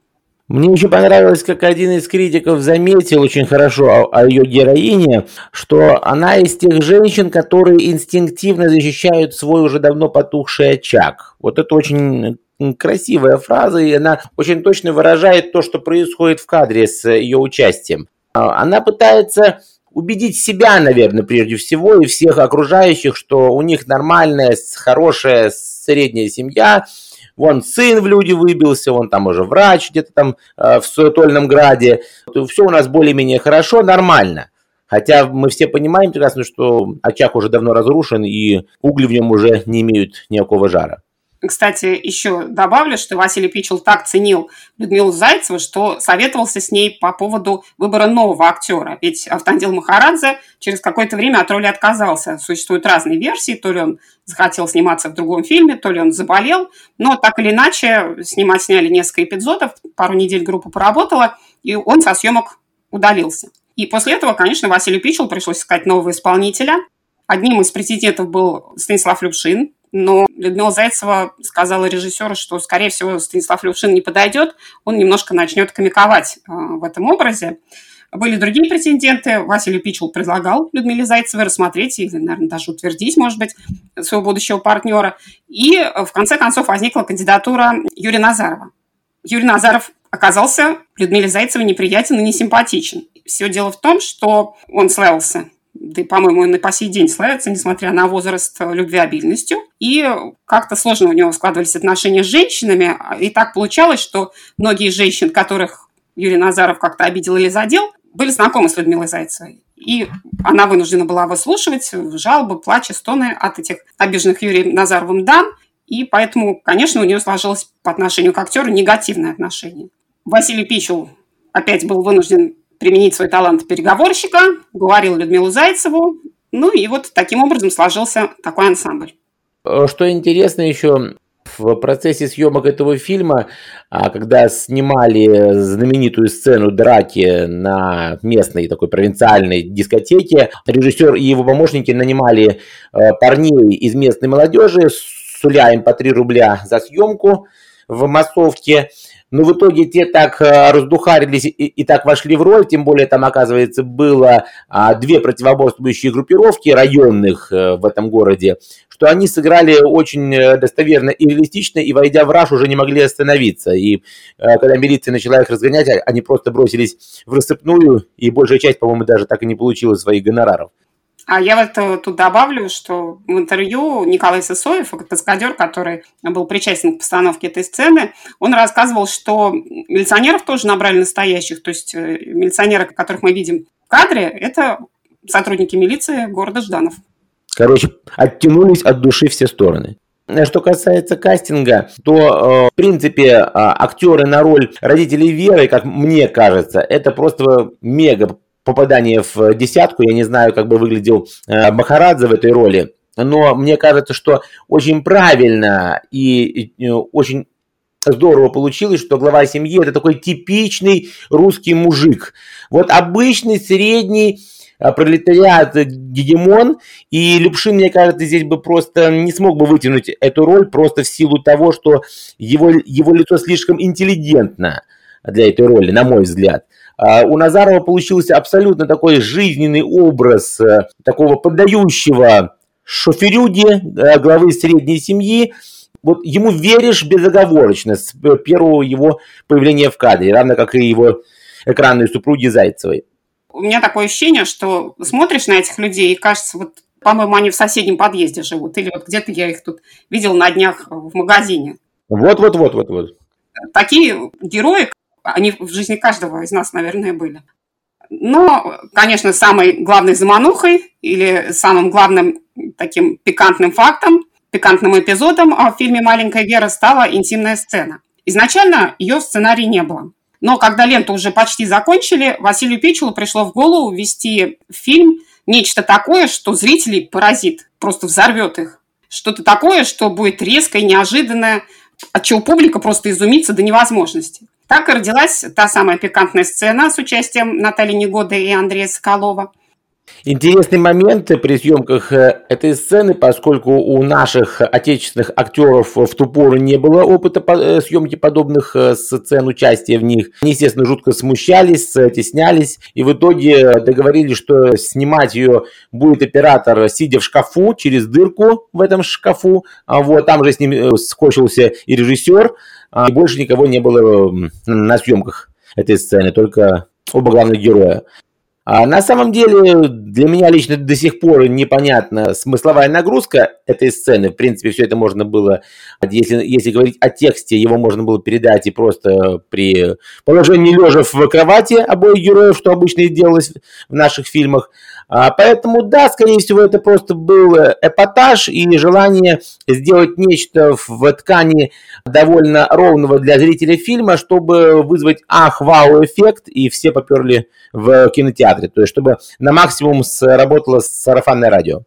Мне 0.49 0.73
еще 0.73 0.89
понравилось, 0.89 1.43
как 1.43 1.63
один 1.63 1.91
из 1.91 2.09
критиков 2.09 2.63
заметил 2.63 3.21
очень 3.21 3.45
хорошо 3.45 3.85
о, 3.91 4.09
о 4.11 4.27
ее 4.27 4.47
героине, 4.47 5.27
что 5.53 6.03
она 6.03 6.39
из 6.39 6.57
тех 6.57 6.83
женщин, 6.83 7.29
которые 7.29 7.91
инстинктивно 7.91 8.71
защищают 8.71 9.35
свой 9.35 9.61
уже 9.61 9.79
давно 9.79 10.09
потухший 10.09 10.71
очаг. 10.73 11.37
Вот 11.39 11.59
это 11.59 11.75
очень 11.75 12.39
красивая 12.79 13.37
фраза, 13.37 13.79
и 13.81 13.93
она 13.93 14.23
очень 14.39 14.63
точно 14.63 14.95
выражает 14.95 15.53
то, 15.53 15.61
что 15.61 15.81
происходит 15.81 16.41
в 16.41 16.47
кадре 16.47 16.87
с 16.87 17.07
ее 17.07 17.37
участием. 17.37 18.09
А, 18.33 18.63
она 18.63 18.81
пытается 18.81 19.61
убедить 19.93 20.39
себя, 20.39 20.81
наверное, 20.81 21.25
прежде 21.25 21.57
всего, 21.57 22.01
и 22.01 22.07
всех 22.07 22.39
окружающих, 22.39 23.17
что 23.17 23.53
у 23.53 23.61
них 23.61 23.87
нормальная, 23.87 24.57
хорошая 24.77 25.51
средняя 25.51 26.31
семья– 26.31 26.87
Вон 27.39 27.63
сын 27.63 28.01
в 28.01 28.07
люди 28.09 28.33
выбился, 28.33 28.93
он 28.93 29.09
там 29.09 29.29
уже 29.29 29.45
врач 29.45 29.91
где-то 29.91 30.13
там 30.13 30.37
э, 30.57 30.81
в 30.81 30.85
Сотольном 30.85 31.47
Граде. 31.47 32.03
Все 32.49 32.65
у 32.65 32.71
нас 32.71 32.89
более-менее 32.89 33.39
хорошо, 33.39 33.83
нормально. 33.83 34.51
Хотя 34.87 35.25
мы 35.27 35.49
все 35.49 35.69
понимаем 35.69 36.11
прекрасно, 36.11 36.43
что 36.43 36.97
очаг 37.01 37.37
уже 37.37 37.49
давно 37.49 37.75
разрушен, 37.75 38.25
и 38.25 38.67
угли 38.83 39.07
в 39.07 39.13
нем 39.13 39.31
уже 39.31 39.63
не 39.67 39.83
имеют 39.83 40.27
никакого 40.31 40.69
жара. 40.69 41.03
Кстати, 41.47 41.99
еще 42.03 42.47
добавлю, 42.49 42.99
что 42.99 43.17
Василий 43.17 43.49
Пичел 43.49 43.79
так 43.79 44.07
ценил 44.07 44.51
Людмилу 44.77 45.13
Зайцеву, 45.13 45.61
что 45.61 46.01
советовался 46.01 46.61
с 46.61 46.73
ней 46.73 46.99
по 47.01 47.13
поводу 47.13 47.65
выбора 47.77 48.07
нового 48.07 48.49
актера. 48.49 48.99
Ведь 49.01 49.29
Автандил 49.29 49.73
Махарадзе 49.73 50.41
через 50.59 50.81
какое-то 50.81 51.17
время 51.17 51.39
от 51.39 51.51
роли 51.51 51.67
отказался. 51.67 52.39
Существуют 52.39 52.87
разные 52.87 53.19
версии, 53.19 53.55
то 53.55 53.71
ли 53.71 53.81
он 53.81 53.99
захотел 54.25 54.67
сниматься 54.67 55.11
в 55.11 55.15
другом 55.15 55.45
фильме, 55.45 55.77
то 55.77 55.91
ли 55.91 56.01
он 56.01 56.11
заболел. 56.11 56.71
Но 56.99 57.17
так 57.17 57.39
или 57.39 57.51
иначе, 57.51 58.17
снимать 58.23 58.63
сняли 58.63 58.89
несколько 58.89 59.25
эпизодов, 59.25 59.73
пару 59.95 60.15
недель 60.15 60.43
группа 60.43 60.71
поработала, 60.71 61.39
и 61.63 61.77
он 61.77 62.03
со 62.03 62.15
съемок 62.15 62.59
удалился. 62.91 63.51
И 63.77 63.87
после 63.87 64.15
этого, 64.15 64.33
конечно, 64.33 64.69
Василию 64.69 65.01
Пичел 65.01 65.29
пришлось 65.29 65.59
искать 65.59 65.87
нового 65.87 66.11
исполнителя. 66.11 66.79
Одним 67.29 67.61
из 67.61 67.71
претендентов 67.71 68.29
был 68.29 68.73
Станислав 68.77 69.23
Любшин, 69.23 69.73
но 69.93 70.27
Людмила 70.37 70.71
Зайцева 70.71 71.35
сказала 71.43 71.87
режиссеру, 71.87 72.35
что, 72.35 72.59
скорее 72.59 72.91
всего, 72.91 73.19
Станислав 73.19 73.65
Левшин 73.65 73.95
не 73.95 74.01
подойдет, 74.01 74.55
он 74.85 74.99
немножко 74.99 75.35
начнет 75.35 75.73
комиковать 75.73 76.39
э, 76.39 76.53
в 76.53 76.85
этом 76.85 77.05
образе. 77.05 77.59
Были 78.11 78.37
другие 78.37 78.69
претенденты. 78.69 79.41
Василий 79.41 79.81
Пичел 79.81 80.09
предлагал 80.09 80.71
Людмиле 80.73 81.05
Зайцевой 81.05 81.45
рассмотреть 81.45 81.99
или, 81.99 82.17
наверное, 82.17 82.49
даже 82.49 82.71
утвердить, 82.71 83.17
может 83.17 83.39
быть, 83.39 83.55
своего 84.01 84.25
будущего 84.25 84.59
партнера. 84.59 85.17
И, 85.49 85.77
э, 85.77 86.05
в 86.05 86.13
конце 86.13 86.39
концов, 86.39 86.69
возникла 86.69 87.03
кандидатура 87.03 87.75
Юрия 87.95 88.19
Назарова. 88.19 88.71
Юрий 89.25 89.45
Назаров 89.45 89.93
оказался 90.11 90.79
Людмиле 90.97 91.29
Зайцевой 91.29 91.67
неприятен 91.67 92.19
и 92.19 92.23
несимпатичен. 92.23 93.05
Все 93.27 93.49
дело 93.51 93.71
в 93.71 93.81
том, 93.81 94.01
что 94.01 94.57
он 94.69 94.89
славился 94.89 95.51
да 95.81 96.03
и, 96.03 96.05
по-моему, 96.05 96.43
он 96.43 96.55
и 96.55 96.59
по 96.59 96.73
сей 96.73 96.89
день 96.89 97.09
славится, 97.09 97.51
несмотря 97.51 97.93
на 97.93 98.09
возраст, 98.09 98.57
э, 98.61 98.75
любвеобильностью. 98.75 99.59
И 99.79 100.05
как-то 100.45 100.75
сложно 100.75 101.09
у 101.09 101.13
него 101.13 101.31
складывались 101.33 101.77
отношения 101.77 102.25
с 102.25 102.27
женщинами. 102.27 102.97
И 103.21 103.31
так 103.31 103.55
получалось, 103.55 104.01
что 104.01 104.33
многие 104.57 104.91
женщин, 104.91 105.31
которых 105.31 105.89
Юрий 106.17 106.37
Назаров 106.37 106.79
как-то 106.79 107.05
обидел 107.05 107.37
или 107.37 107.49
задел, 107.49 107.93
были 108.13 108.31
знакомы 108.31 108.69
с 108.69 108.77
Людмилой 108.77 109.07
Зайцевой. 109.07 109.63
И 109.77 110.09
она 110.43 110.67
вынуждена 110.67 111.05
была 111.05 111.29
выслушивать 111.29 111.89
жалобы, 112.15 112.61
плачи, 112.61 112.91
стоны 112.91 113.37
от 113.39 113.61
этих 113.61 113.79
обиженных 113.97 114.43
Юрием 114.43 114.75
Назаровым 114.75 115.25
дам. 115.25 115.47
И 115.87 116.05
поэтому, 116.05 116.61
конечно, 116.61 117.01
у 117.01 117.05
нее 117.05 117.21
сложилось 117.21 117.71
по 117.83 117.93
отношению 117.93 118.33
к 118.33 118.39
актеру 118.39 118.69
негативное 118.69 119.31
отношение. 119.31 119.89
Василий 120.25 120.65
Пичул 120.65 121.11
опять 121.53 121.87
был 121.87 122.03
вынужден 122.03 122.55
применить 122.79 123.15
свой 123.15 123.29
талант 123.29 123.67
переговорщика, 123.67 124.39
говорил 124.73 125.17
Людмилу 125.17 125.51
Зайцеву. 125.51 126.17
Ну 126.53 126.73
и 126.73 126.87
вот 126.87 127.13
таким 127.15 127.43
образом 127.43 127.71
сложился 127.71 128.31
такой 128.43 128.69
ансамбль. 128.69 129.13
Э, 129.65 129.87
что 129.89 130.11
интересно 130.11 130.63
еще, 130.63 131.15
в 131.57 131.75
процессе 131.77 132.29
съемок 132.29 132.67
этого 132.67 132.99
фильма, 132.99 133.49
а, 133.91 134.11
когда 134.11 134.49
снимали 134.49 135.53
знаменитую 135.55 136.29
сцену 136.29 136.71
драки 136.71 137.47
на 137.47 138.19
местной 138.23 138.69
такой 138.69 138.89
провинциальной 138.89 139.63
дискотеке, 139.63 140.51
режиссер 140.67 141.15
и 141.15 141.23
его 141.23 141.45
помощники 141.45 141.91
нанимали 141.91 142.61
э, 142.93 143.13
парней 143.21 143.77
из 143.77 143.95
местной 143.95 144.29
молодежи, 144.29 144.89
суля 145.41 145.73
им 145.73 145.83
по 145.83 145.93
3 145.93 146.11
рубля 146.11 146.61
за 146.65 146.81
съемку 146.81 147.47
в 147.87 148.07
массовке. 148.07 148.91
Но 149.31 149.45
в 149.45 149.53
итоге 149.53 149.85
те 149.85 150.07
так 150.07 150.41
э, 150.41 150.71
раздухарились 150.71 151.45
и, 151.45 151.51
и 151.51 151.85
так 151.85 152.07
вошли 152.07 152.35
в 152.37 152.43
роль, 152.43 152.67
тем 152.67 152.85
более 152.85 153.07
там, 153.07 153.25
оказывается, 153.25 153.83
было 153.83 154.45
а, 154.69 154.95
две 154.95 155.21
противоборствующие 155.21 156.13
группировки 156.13 156.71
районных 156.71 157.53
а, 157.53 157.77
в 157.77 157.85
этом 157.85 158.09
городе, 158.09 158.57
что 158.89 159.07
они 159.07 159.29
сыграли 159.29 159.83
очень 159.83 160.35
э, 160.35 160.57
достоверно 160.57 161.11
и 161.11 161.27
реалистично, 161.27 161.79
и 161.79 161.93
войдя 161.93 162.25
в 162.25 162.31
раж 162.31 162.53
уже 162.53 162.69
не 162.69 162.77
могли 162.77 163.03
остановиться. 163.03 163.73
И 163.73 164.03
а, 164.39 164.57
когда 164.57 164.79
милиция 164.79 165.13
начала 165.13 165.43
их 165.43 165.51
разгонять, 165.51 165.89
они 166.07 166.23
просто 166.23 166.51
бросились 166.51 167.23
в 167.27 167.35
рассыпную, 167.35 168.07
и 168.17 168.31
большая 168.31 168.59
часть, 168.59 168.79
по-моему, 168.79 169.05
даже 169.05 169.27
так 169.27 169.43
и 169.43 169.47
не 169.47 169.55
получила 169.55 169.95
своих 169.95 170.25
гонораров. 170.25 170.71
А 171.29 171.43
я 171.43 171.57
вот 171.63 172.03
тут 172.03 172.17
добавлю, 172.17 172.71
что 172.71 173.19
в 173.27 173.33
интервью 173.33 174.07
Николай 174.07 174.43
Сысоев, 174.43 174.95
каскадер, 175.11 175.53
который 175.53 176.05
был 176.23 176.47
причастен 176.47 176.97
к 176.97 177.01
постановке 177.01 177.49
этой 177.49 177.65
сцены, 177.65 178.15
он 178.39 178.55
рассказывал, 178.55 179.07
что 179.07 179.53
милиционеров 179.53 180.47
тоже 180.47 180.67
набрали 180.67 181.01
настоящих. 181.01 181.63
То 181.63 181.69
есть 181.69 181.95
э, 181.95 182.19
милиционеры, 182.25 182.87
которых 182.87 183.23
мы 183.23 183.35
видим 183.35 183.67
в 183.85 183.89
кадре, 183.89 184.23
это 184.23 184.79
сотрудники 185.29 185.77
милиции 185.77 186.25
города 186.25 186.63
Жданов. 186.63 186.95
Короче, 187.55 187.91
оттянулись 188.17 188.81
от 188.81 189.03
души 189.03 189.29
все 189.29 189.49
стороны. 189.49 189.99
Что 190.45 190.63
касается 190.63 191.17
кастинга, 191.17 191.91
то, 192.05 192.17
э, 192.17 192.69
в 192.69 192.75
принципе, 192.75 193.37
а, 193.37 193.77
актеры 193.85 194.27
на 194.27 194.41
роль 194.41 194.73
родителей 194.81 195.31
Веры, 195.31 195.69
как 195.69 195.85
мне 195.85 196.27
кажется, 196.27 196.81
это 196.81 197.11
просто 197.11 197.73
мега 197.83 198.39
попадание 198.69 199.23
в 199.23 199.55
десятку. 199.55 200.03
Я 200.03 200.15
не 200.15 200.25
знаю, 200.25 200.53
как 200.53 200.69
бы 200.69 200.77
выглядел 200.77 201.27
э, 201.47 201.73
Махарадзе 201.73 202.27
в 202.27 202.33
этой 202.33 202.53
роли, 202.53 202.95
но 203.17 203.55
мне 203.55 203.79
кажется, 203.79 204.13
что 204.13 204.43
очень 204.69 205.03
правильно 205.03 206.03
и, 206.11 206.75
очень 207.13 207.47
здорово 208.05 208.51
получилось, 208.51 209.01
что 209.01 209.19
глава 209.19 209.47
семьи 209.47 209.81
это 209.83 209.93
такой 209.93 210.17
типичный 210.17 211.09
русский 211.31 211.73
мужик. 211.73 212.35
Вот 212.71 212.91
обычный 212.91 213.59
средний 213.59 214.41
а, 214.79 214.93
пролетариат 214.93 215.75
гегемон, 215.75 216.79
и 217.11 217.39
Любшин, 217.39 217.77
мне 217.77 217.91
кажется, 217.91 218.27
здесь 218.27 218.45
бы 218.45 218.61
просто 218.61 219.11
не 219.11 219.33
смог 219.33 219.59
бы 219.59 219.65
вытянуть 219.65 220.11
эту 220.21 220.45
роль 220.45 220.67
просто 220.71 221.03
в 221.03 221.09
силу 221.09 221.43
того, 221.43 221.73
что 221.73 222.03
его, 222.37 222.71
его 222.85 223.15
лицо 223.15 223.39
слишком 223.39 223.81
интеллигентно 223.83 224.83
для 225.25 225.49
этой 225.49 225.67
роли, 225.67 225.91
на 225.91 226.05
мой 226.05 226.23
взгляд. 226.23 226.67
А 226.99 227.23
у 227.23 227.39
Назарова 227.39 227.79
получился 227.79 228.37
абсолютно 228.37 228.87
такой 228.87 229.21
жизненный 229.21 229.83
образ 229.83 230.61
э, 230.61 230.89
такого 231.05 231.37
поддающего 231.37 232.57
шоферюги, 232.83 233.67
э, 233.67 234.19
главы 234.19 234.51
средней 234.51 234.99
семьи, 234.99 235.55
вот 236.03 236.19
ему 236.25 236.51
веришь 236.51 237.05
безоговорочно 237.05 237.95
с 237.95 238.15
первого 238.45 238.83
его 238.83 239.21
появления 239.47 239.91
в 239.91 239.97
кадре, 239.97 240.35
равно 240.35 240.57
как 240.57 240.75
и 240.75 240.85
его 240.85 241.23
экранной 241.67 242.09
супруги 242.09 242.49
Зайцевой. 242.49 243.05
У 243.53 243.61
меня 243.61 243.81
такое 243.81 244.07
ощущение, 244.07 244.45
что 244.45 244.97
смотришь 245.01 245.47
на 245.47 245.53
этих 245.53 245.79
людей 245.79 246.13
и 246.13 246.17
кажется, 246.17 246.59
вот, 246.59 246.79
по-моему, 247.01 247.37
они 247.37 247.51
в 247.51 247.55
соседнем 247.55 247.97
подъезде 247.97 248.43
живут, 248.43 248.77
или 248.77 248.91
вот 248.93 249.07
где-то 249.07 249.31
я 249.31 249.49
их 249.49 249.63
тут 249.63 249.81
видел 250.11 250.35
на 250.35 250.51
днях 250.51 250.89
в 250.91 251.15
магазине. 251.15 251.77
Вот-вот-вот-вот-вот. 252.09 253.17
Такие 253.73 254.31
герои, 254.41 254.89
они 255.23 255.53
в 255.59 255.69
жизни 255.69 255.97
каждого 255.97 256.43
из 256.43 256.51
нас, 256.51 256.73
наверное, 256.73 257.13
были. 257.13 257.43
Но, 258.11 258.81
конечно, 258.95 259.33
самой 259.33 259.73
главной 259.73 260.15
заманухой 260.15 260.95
или 261.03 261.49
самым 261.53 261.91
главным 261.91 262.41
таким 262.77 263.19
пикантным 263.19 263.73
фактом, 263.73 264.25
пикантным 264.51 264.99
эпизодом 264.99 265.51
в 265.51 265.77
фильме 265.79 266.01
«Маленькая 266.01 266.45
Вера» 266.45 266.69
стала 266.69 267.11
интимная 267.11 267.57
сцена. 267.57 268.01
Изначально 268.25 268.95
ее 268.99 269.17
в 269.17 269.23
сценарии 269.23 269.65
не 269.65 269.83
было. 269.83 270.13
Но 270.41 270.57
когда 270.57 270.87
ленту 270.87 271.13
уже 271.13 271.31
почти 271.31 271.67
закончили, 271.67 272.37
Василию 272.39 272.81
Пичелу 272.81 273.13
пришло 273.13 273.45
в 273.45 273.53
голову 273.53 273.91
ввести 273.91 274.59
в 274.71 274.75
фильм 274.75 275.19
нечто 275.47 275.83
такое, 275.83 276.29
что 276.29 276.55
зрителей 276.55 277.07
поразит, 277.07 277.69
просто 277.79 278.07
взорвет 278.07 278.59
их. 278.59 278.81
Что-то 279.09 279.43
такое, 279.43 279.85
что 279.85 280.11
будет 280.11 280.43
резкое, 280.43 280.83
неожиданное, 280.83 281.65
от 282.13 282.23
чего 282.23 282.41
публика 282.41 282.79
просто 282.79 283.11
изумится 283.11 283.53
до 283.53 283.63
невозможности. 283.63 284.47
Так 284.69 284.89
и 284.89 284.93
родилась 284.93 285.45
та 285.57 285.67
самая 285.67 285.97
пикантная 285.97 286.45
сцена 286.45 286.91
с 286.91 286.99
участием 286.99 287.57
Натальи 287.57 287.95
Негоды 287.95 288.41
и 288.41 288.53
Андрея 288.53 288.87
Соколова– 288.87 289.53
Интересный 290.25 290.79
момент 290.79 291.31
при 291.41 291.57
съемках 291.57 292.13
э, 292.13 292.43
этой 292.49 292.75
сцены, 292.75 293.15
поскольку 293.15 293.73
у 293.73 294.03
наших 294.03 294.61
отечественных 294.61 295.31
актеров 295.37 295.97
в 295.97 296.15
ту 296.15 296.27
пору 296.27 296.57
не 296.57 296.77
было 296.77 297.03
опыта 297.05 297.43
э, 297.47 297.81
съемки 297.81 298.17
подобных 298.17 298.75
э, 298.75 298.95
сцен, 298.95 299.47
участия 299.47 299.99
в 299.99 300.03
них. 300.03 300.31
Они, 300.43 300.53
естественно, 300.53 300.85
жутко 300.85 301.13
смущались, 301.13 301.91
стеснялись, 301.91 302.79
и 302.95 303.03
в 303.03 303.13
итоге 303.13 303.81
договорились, 303.81 304.37
что 304.37 304.77
снимать 304.77 305.35
ее 305.35 305.65
будет 305.93 306.23
оператор, 306.23 306.89
сидя 306.89 307.21
в 307.21 307.25
шкафу, 307.25 307.75
через 307.75 308.07
дырку 308.07 308.69
в 308.73 308.81
этом 308.81 309.03
шкафу. 309.03 309.65
А 309.87 310.03
вот, 310.03 310.27
там 310.27 310.45
же 310.45 310.53
с 310.53 310.59
ним 310.59 310.97
скочился 310.97 311.73
и 311.87 311.97
режиссер, 311.97 312.53
и 312.95 313.13
больше 313.13 313.39
никого 313.39 313.67
не 313.67 313.81
было 313.81 314.33
на 314.67 314.99
съемках 314.99 315.51
этой 315.77 315.99
сцены, 315.99 316.33
только 316.33 316.87
оба 317.13 317.31
главных 317.31 317.61
героя. 317.61 318.05
А 318.71 318.85
на 318.85 319.01
самом 319.01 319.33
деле, 319.33 319.89
для 319.89 320.29
меня 320.29 320.51
лично 320.51 320.77
до 320.77 320.95
сих 320.95 321.21
пор 321.21 321.49
непонятна 321.49 322.35
смысловая 322.35 322.91
нагрузка 322.91 323.53
этой 323.67 323.91
сцены. 323.91 324.29
В 324.29 324.37
принципе, 324.37 324.73
все 324.73 324.85
это 324.85 324.95
можно 324.95 325.25
было, 325.25 325.63
если, 326.11 326.45
если 326.45 326.71
говорить 326.71 326.99
о 327.01 327.09
тексте, 327.09 327.57
его 327.57 327.79
можно 327.79 328.03
было 328.03 328.21
передать 328.21 328.67
и 328.67 328.71
просто 328.71 329.39
при 329.49 329.97
положении 330.27 330.75
лежа 330.75 331.03
в 331.03 331.29
кровати 331.29 331.77
обоих 331.77 332.23
героев, 332.23 332.59
что 332.59 332.71
обычно 332.71 333.01
и 333.01 333.09
делалось 333.09 333.55
в 333.89 333.95
наших 333.95 334.27
фильмах. 334.27 334.71
А, 335.09 335.31
поэтому, 335.31 335.83
да, 335.83 336.11
скорее 336.11 336.39
всего, 336.39 336.61
это 336.61 336.79
просто 336.79 337.15
был 337.15 337.57
эпатаж 337.57 338.49
и 338.49 338.77
желание 338.77 339.41
сделать 339.67 340.19
нечто 340.19 340.77
в 340.77 341.13
ткани 341.15 341.73
довольно 342.05 342.67
ровного 342.71 343.19
для 343.19 343.39
зрителя 343.39 343.77
фильма, 343.77 344.19
чтобы 344.19 344.83
вызвать 344.83 345.23
ах-вау-эффект, 345.27 346.49
и 346.49 346.69
все 346.69 346.93
поперли 346.93 347.49
в 347.73 348.11
кинотеатре. 348.11 348.69
То 348.69 348.83
есть, 348.83 348.93
чтобы 348.93 349.17
на 349.39 349.53
максимум 349.53 350.05
сработало 350.05 350.81
сарафанное 350.81 351.49
радио. 351.49 351.83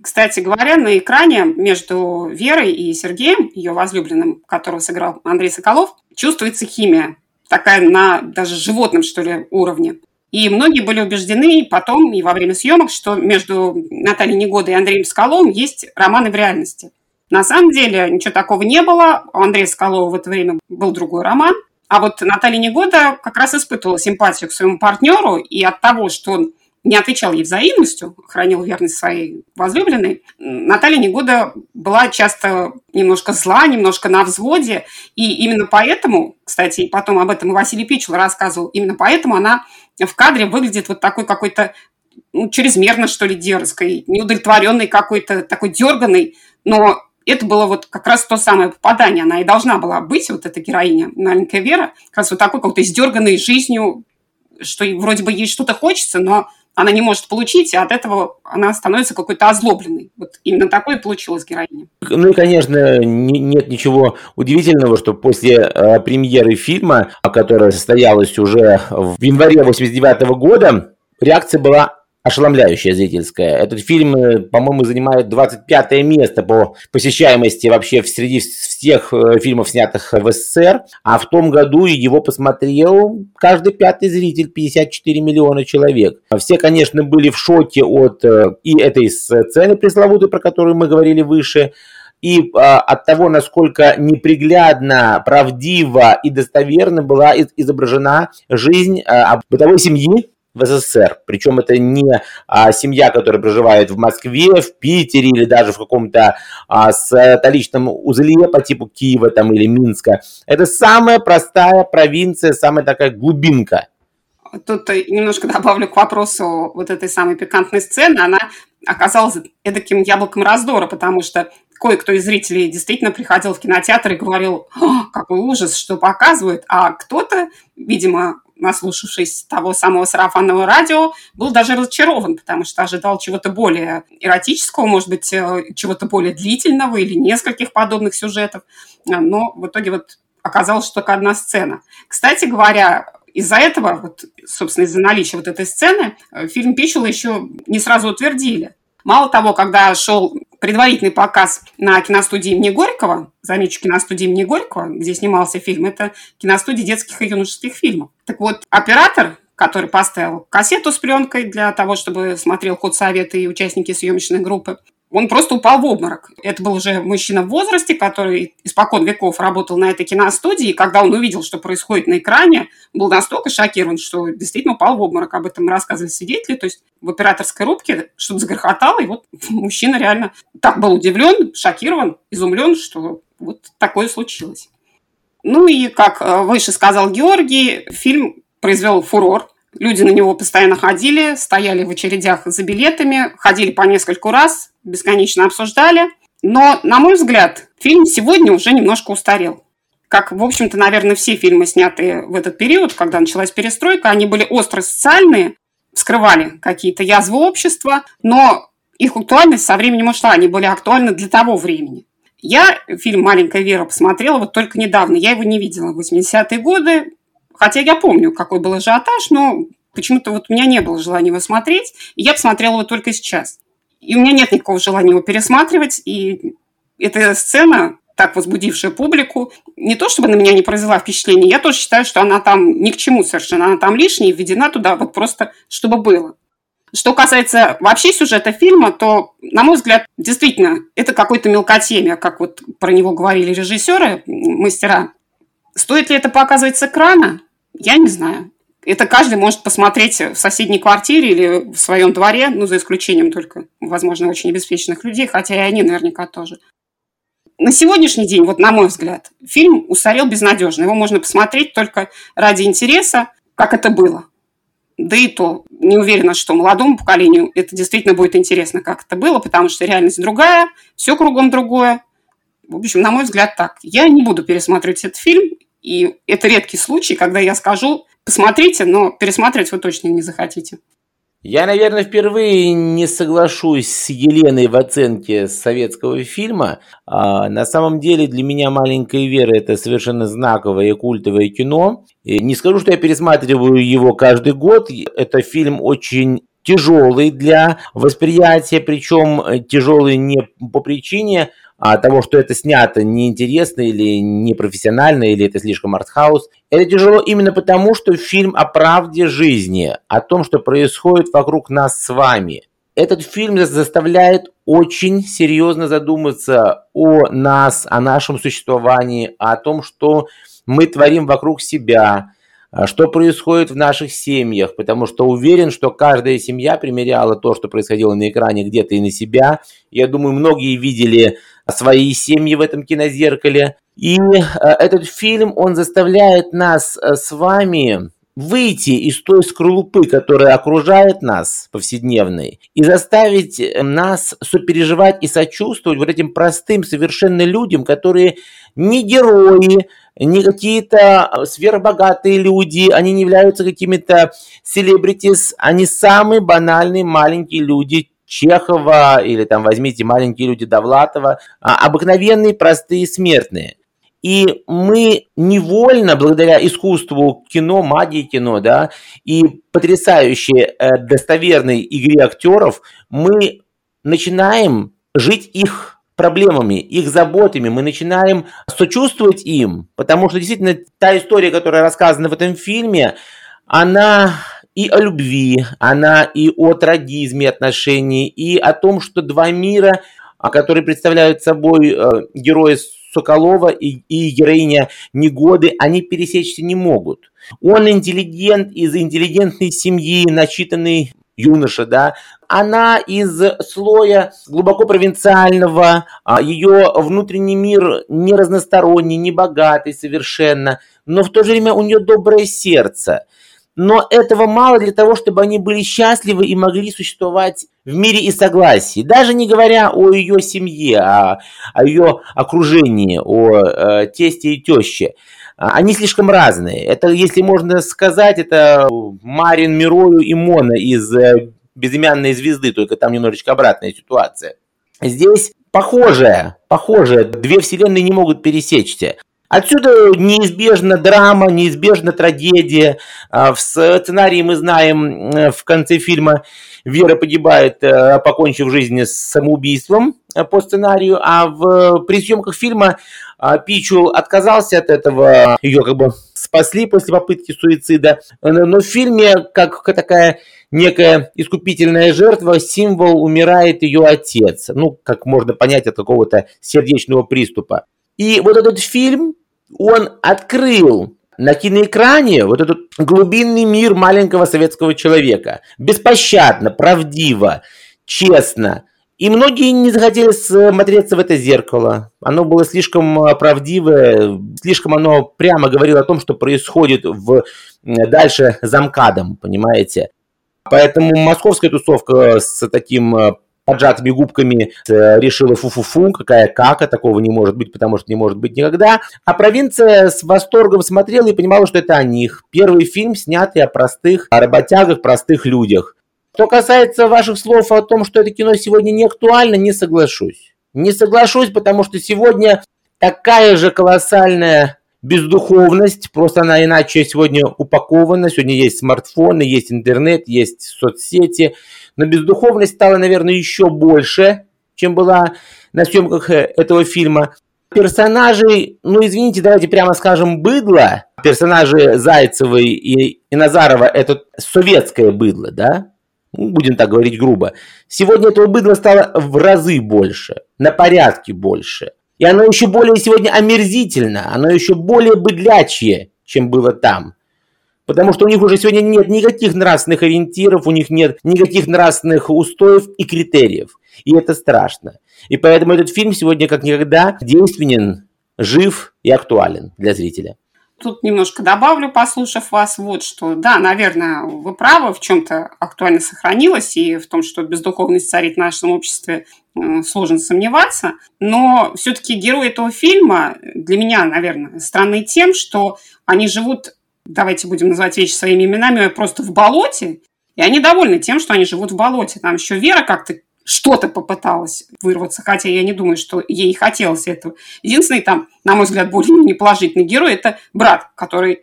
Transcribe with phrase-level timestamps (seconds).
[0.00, 6.66] Кстати говоря, на экране между Верой и Сергеем, ее возлюбленным, которого сыграл Андрей Соколов, чувствуется
[6.66, 7.16] химия.
[7.48, 9.96] Такая на даже животном, что ли, уровне.
[10.34, 15.04] И многие были убеждены потом и во время съемок, что между Натальей Негодой и Андреем
[15.04, 16.90] Соколовым есть романы в реальности.
[17.30, 19.22] На самом деле ничего такого не было.
[19.32, 21.54] У Андрея Соколова в это время был другой роман.
[21.86, 26.32] А вот Наталья Негода как раз испытывала симпатию к своему партнеру, и от того, что
[26.32, 33.66] он не отвечал ей взаимностью, хранил верность своей возлюбленной, Наталья Негода была часто немножко зла,
[33.66, 38.96] немножко на взводе, и именно поэтому, кстати, потом об этом и Василий Пичел рассказывал, именно
[38.96, 39.64] поэтому она
[39.98, 41.74] в кадре выглядит вот такой какой-то
[42.32, 48.26] ну, чрезмерно, что ли, дерзкой, неудовлетворенной какой-то, такой дерганной, но это было вот как раз
[48.26, 49.24] то самое попадание.
[49.24, 52.82] Она и должна была быть, вот эта героиня, маленькая Вера, как раз вот такой какой-то
[52.82, 54.04] издерганной жизнью,
[54.60, 58.74] что вроде бы ей что-то хочется, но она не может получить, и от этого она
[58.74, 60.10] становится какой-то озлобленной.
[60.16, 61.86] Вот именно такое получилось героиня.
[62.00, 68.80] Ну и, конечно, не, нет ничего удивительного, что после э, премьеры фильма, которая состоялась уже
[68.90, 73.58] в январе 89 года, реакция была ошеломляющая зрительская.
[73.58, 80.14] Этот фильм, э, по-моему, занимает 25 место по посещаемости вообще среди всех э, фильмов, снятых
[80.14, 80.84] в СССР.
[81.02, 86.20] А в том году его посмотрел каждый пятый зритель, 54 миллиона человек.
[86.38, 91.20] Все, конечно, были в шоке от э, и этой сцены пресловутой, про которую мы говорили
[91.20, 91.72] выше,
[92.22, 100.30] и а, от того, насколько неприглядно, правдиво и достоверно была изображена жизнь а, бытовой семьи
[100.54, 101.18] в СССР.
[101.26, 106.36] Причем это не а, семья, которая проживает в Москве, в Питере или даже в каком-то
[106.68, 110.20] а, столичном узле по типу Киева там, или Минска.
[110.46, 113.88] Это самая простая провинция, самая такая глубинка.
[114.66, 118.20] Тут немножко добавлю к вопросу вот этой самой пикантной сцены.
[118.20, 118.38] Она
[118.86, 124.68] оказалась эдаким яблоком раздора, потому что кое-кто из зрителей действительно приходил в кинотеатр и говорил,
[125.12, 132.36] какой ужас, что показывают, а кто-то, видимо, наслушавшись того самого сарафанного радио, был даже разочарован,
[132.36, 138.14] потому что ожидал чего-то более эротического, может быть, э, чего-то более длительного или нескольких подобных
[138.14, 138.62] сюжетов.
[139.10, 141.82] А, но в итоге вот оказалось, что только одна сцена.
[142.08, 147.48] Кстати говоря, из-за этого, вот, собственно, из-за наличия вот этой сцены, э, фильм Пичула еще
[147.66, 148.74] не сразу утвердили.
[149.02, 150.34] Мало того, когда шел
[150.64, 156.86] предварительный показ на киностудии имени Горького, замечу, киностудии имени Горького, где снимался фильм, это киностудия
[156.86, 158.08] детских и юношеских фильмов.
[158.24, 163.46] Так вот, оператор который поставил кассету с пленкой для того, чтобы смотрел ход совета и
[163.46, 164.78] участники съемочной группы
[165.14, 166.32] он просто упал в обморок.
[166.42, 171.04] Это был уже мужчина в возрасте, который испокон веков работал на этой киностудии, и когда
[171.04, 175.32] он увидел, что происходит на экране, был настолько шокирован, что действительно упал в обморок.
[175.34, 176.56] Об этом рассказывали свидетели.
[176.56, 182.16] То есть в операторской рубке что-то загрохотало, и вот мужчина реально так был удивлен, шокирован,
[182.32, 184.68] изумлен, что вот такое случилось.
[185.44, 191.34] Ну и, как э, выше сказал Георгий, фильм произвел фурор Люди на него постоянно ходили,
[191.34, 196.10] стояли в очередях за билетами, ходили по нескольку раз, бесконечно обсуждали.
[196.42, 199.64] Но, на мой взгляд, фильм сегодня уже немножко устарел.
[200.08, 204.46] Как, в общем-то, наверное, все фильмы, снятые в этот период, когда началась перестройка, они были
[204.48, 205.54] остро социальные,
[205.94, 211.56] скрывали какие-то язвы общества, но их актуальность со временем ушла, они были актуальны для того
[211.56, 212.06] времени.
[212.38, 217.14] Я фильм «Маленькая Вера» посмотрела вот только недавно, я его не видела в 80-е годы,
[217.54, 219.64] Хотя я помню, какой был ажиотаж, но
[219.94, 223.58] почему-то вот у меня не было желания его смотреть, и я посмотрела его только сейчас.
[224.00, 226.54] И у меня нет никакого желания его пересматривать, и
[226.98, 231.78] эта сцена, так возбудившая публику, не то чтобы на меня не произвела впечатление, я тоже
[231.78, 235.52] считаю, что она там ни к чему совершенно, она там лишняя, введена туда вот просто,
[235.68, 236.36] чтобы было.
[236.94, 242.62] Что касается вообще сюжета фильма, то, на мой взгляд, действительно, это какой-то мелкотемия, как вот
[242.78, 245.12] про него говорили режиссеры, мастера.
[245.74, 247.40] Стоит ли это показывать с экрана?
[247.78, 248.50] Я не знаю.
[248.86, 253.64] Это каждый может посмотреть в соседней квартире или в своем дворе, ну, за исключением только,
[253.80, 256.58] возможно, очень обеспеченных людей, хотя и они наверняка тоже.
[257.58, 260.82] На сегодняшний день, вот на мой взгляд, фильм устарел безнадежно.
[260.82, 264.26] Его можно посмотреть только ради интереса, как это было.
[264.98, 269.38] Да и то, не уверена, что молодому поколению это действительно будет интересно, как это было,
[269.38, 272.04] потому что реальность другая, все кругом другое.
[272.68, 273.78] В общем, на мой взгляд, так.
[273.82, 279.10] Я не буду пересматривать этот фильм, и это редкий случай, когда я скажу, посмотрите, но
[279.10, 280.78] пересматривать вы точно не захотите.
[281.42, 286.78] Я, наверное, впервые не соглашусь с Еленой в оценке советского фильма.
[287.04, 292.06] А, на самом деле для меня «Маленькая Вера»– это совершенно знаковое и культовое кино.
[292.22, 294.88] И не скажу, что я пересматриваю его каждый год.
[295.14, 302.54] Это фильм очень тяжелый для восприятия, причем тяжелый не по причине а, того, что это
[302.54, 306.48] снято неинтересно или непрофессионально, или это слишком артхаус.
[306.70, 312.00] Это тяжело именно потому, что фильм о правде жизни, о том, что происходит вокруг нас
[312.00, 312.62] с вами.
[312.94, 320.28] Этот фильм заставляет очень серьезно задуматься о нас, о нашем существовании, о том, что
[320.64, 322.30] мы творим вокруг себя,
[322.70, 327.68] а что происходит в наших семьях, потому что уверен, что каждая семья примеряла то, что
[327.68, 329.60] происходило на экране где-то и на себя.
[329.92, 331.38] Я думаю, многие видели
[331.70, 333.76] свои семьи в этом кинозеркале.
[333.96, 340.54] И э, этот фильм, он заставляет нас э, с вами выйти из той скорлупы, которая
[340.54, 347.84] окружает нас повседневной, и заставить э, нас сопереживать и сочувствовать вот этим простым совершенно людям,
[347.84, 348.36] которые
[348.74, 354.32] не герои, не какие-то сверхбогатые люди, они не являются какими-то
[354.64, 362.54] селебритис, они самые банальные маленькие люди, Чехова или там возьмите маленькие люди Довлатова, а обыкновенные
[362.54, 363.76] простые смертные.
[364.22, 368.88] И мы невольно, благодаря искусству кино, магии кино, да,
[369.24, 373.60] и потрясающей э, достоверной игре актеров, мы
[374.02, 381.50] начинаем жить их проблемами, их заботами, мы начинаем сочувствовать им, потому что действительно та история,
[381.50, 383.16] которая рассказана в этом фильме,
[383.66, 384.34] она
[384.74, 390.02] и о любви, она и о трагизме отношений, и о том, что два мира,
[390.38, 392.76] которые представляют собой э, герои
[393.12, 397.30] Соколова и, и героиня Негоды, они пересечься не могут.
[397.62, 402.14] Он интеллигент из интеллигентной семьи, начитанный юноша, да,
[402.48, 411.22] она из слоя глубоко провинциального, а ее внутренний мир не разносторонний, не богатый совершенно, но
[411.22, 413.26] в то же время у нее доброе сердце.
[413.76, 418.30] Но этого мало для того, чтобы они были счастливы и могли существовать в мире и
[418.30, 419.02] согласии.
[419.02, 421.38] Даже не говоря о ее семье, а
[421.72, 425.14] о ее окружении, о э, тесте и теще.
[425.56, 426.84] Они слишком разные.
[426.84, 428.88] Это, если можно сказать, это
[429.22, 434.54] Марин Мирою и Мона из э, «Безымянной звезды», только там немножечко обратная ситуация.
[435.00, 437.24] Здесь похожая, похожая.
[437.24, 439.16] Две вселенные не могут пересечься.
[439.48, 442.98] Отсюда неизбежна драма, неизбежна трагедия.
[443.30, 446.44] А, в сценарии мы знаем, э, в конце фильма
[446.84, 452.98] Вера погибает, э, покончив жизнь с самоубийством э, по сценарию, а в, при съемках фильма
[453.38, 458.20] а, Пичул отказался от этого, ее как бы спасли после попытки суицида.
[458.42, 464.70] Но в фильме, как такая некая искупительная жертва, символ умирает ее отец.
[464.74, 467.84] Ну, как можно понять от какого-то сердечного приступа.
[468.16, 469.34] И вот этот фильм,
[469.78, 475.60] он открыл на киноэкране вот этот глубинный мир маленького советского человека.
[475.78, 477.62] Беспощадно, правдиво,
[478.04, 478.84] честно.
[479.16, 482.10] И многие не захотели смотреться в это зеркало.
[482.20, 487.44] Оно было слишком а, правдивое, слишком оно прямо говорило о том, что происходит в,
[487.82, 490.10] дальше за МКАДом, понимаете.
[490.64, 497.30] Поэтому московская тусовка с таким а, поджатыми губками э, решила фу-фу-фу, какая кака, такого не
[497.30, 499.00] может быть, потому что не может быть никогда.
[499.24, 502.44] А провинция с восторгом смотрела и понимала, что это о них.
[502.50, 505.96] Первый фильм, снятый о простых о работягах, простых людях.
[506.34, 510.54] Что касается ваших слов о том, что это кино сегодня не актуально, не соглашусь.
[510.72, 512.64] Не соглашусь, потому что сегодня
[512.98, 518.30] такая же колоссальная бездуховность, просто она иначе сегодня упакована.
[518.30, 521.54] Сегодня есть смартфоны, есть интернет, есть соцсети–
[521.96, 525.34] но бездуховность стала, наверное, еще больше, чем была
[525.72, 527.34] на съемках э, этого фильма.
[527.70, 531.06] Персонажей, ну извините, давайте прямо скажем, быдло.
[531.22, 535.88] Персонажи Зайцевой и, и Назарова– это советское быдло, да?
[536.32, 537.52] Ну, будем так говорить грубо.
[537.88, 541.92] Сегодня этого быдла стало в разы больше, на порядке больше.
[542.18, 547.14] И оно еще более сегодня омерзительно, оно еще более быдлячье, чем было там.
[547.86, 552.30] Потому что у них уже сегодня нет никаких нравственных ориентиров, у них нет никаких нравственных
[552.30, 553.76] устоев и критериев.
[554.04, 554.98] И это страшно.
[555.28, 560.36] И поэтому этот фильм сегодня как никогда действенен, жив и актуален для зрителя.
[560.80, 563.36] Тут немножко добавлю, послушав вас, вот что.
[563.36, 568.38] Да, наверное, вы правы, в чем-то актуально сохранилось, и в том, что бездуховность царит в
[568.38, 569.24] нашем обществе,
[569.56, 570.94] э, сложно сомневаться.
[571.20, 576.74] Но все-таки герои этого фильма для меня, наверное, странны тем, что они живут
[577.06, 580.00] давайте будем называть вещи своими именами, просто в болоте,
[580.36, 582.20] и они довольны тем, что они живут в болоте.
[582.20, 583.14] Там еще Вера как-то
[583.44, 587.34] что-то попыталась вырваться, хотя я не думаю, что ей хотелось этого.
[587.62, 591.42] Единственный там, на мой взгляд, более-менее положительный герой– это брат, который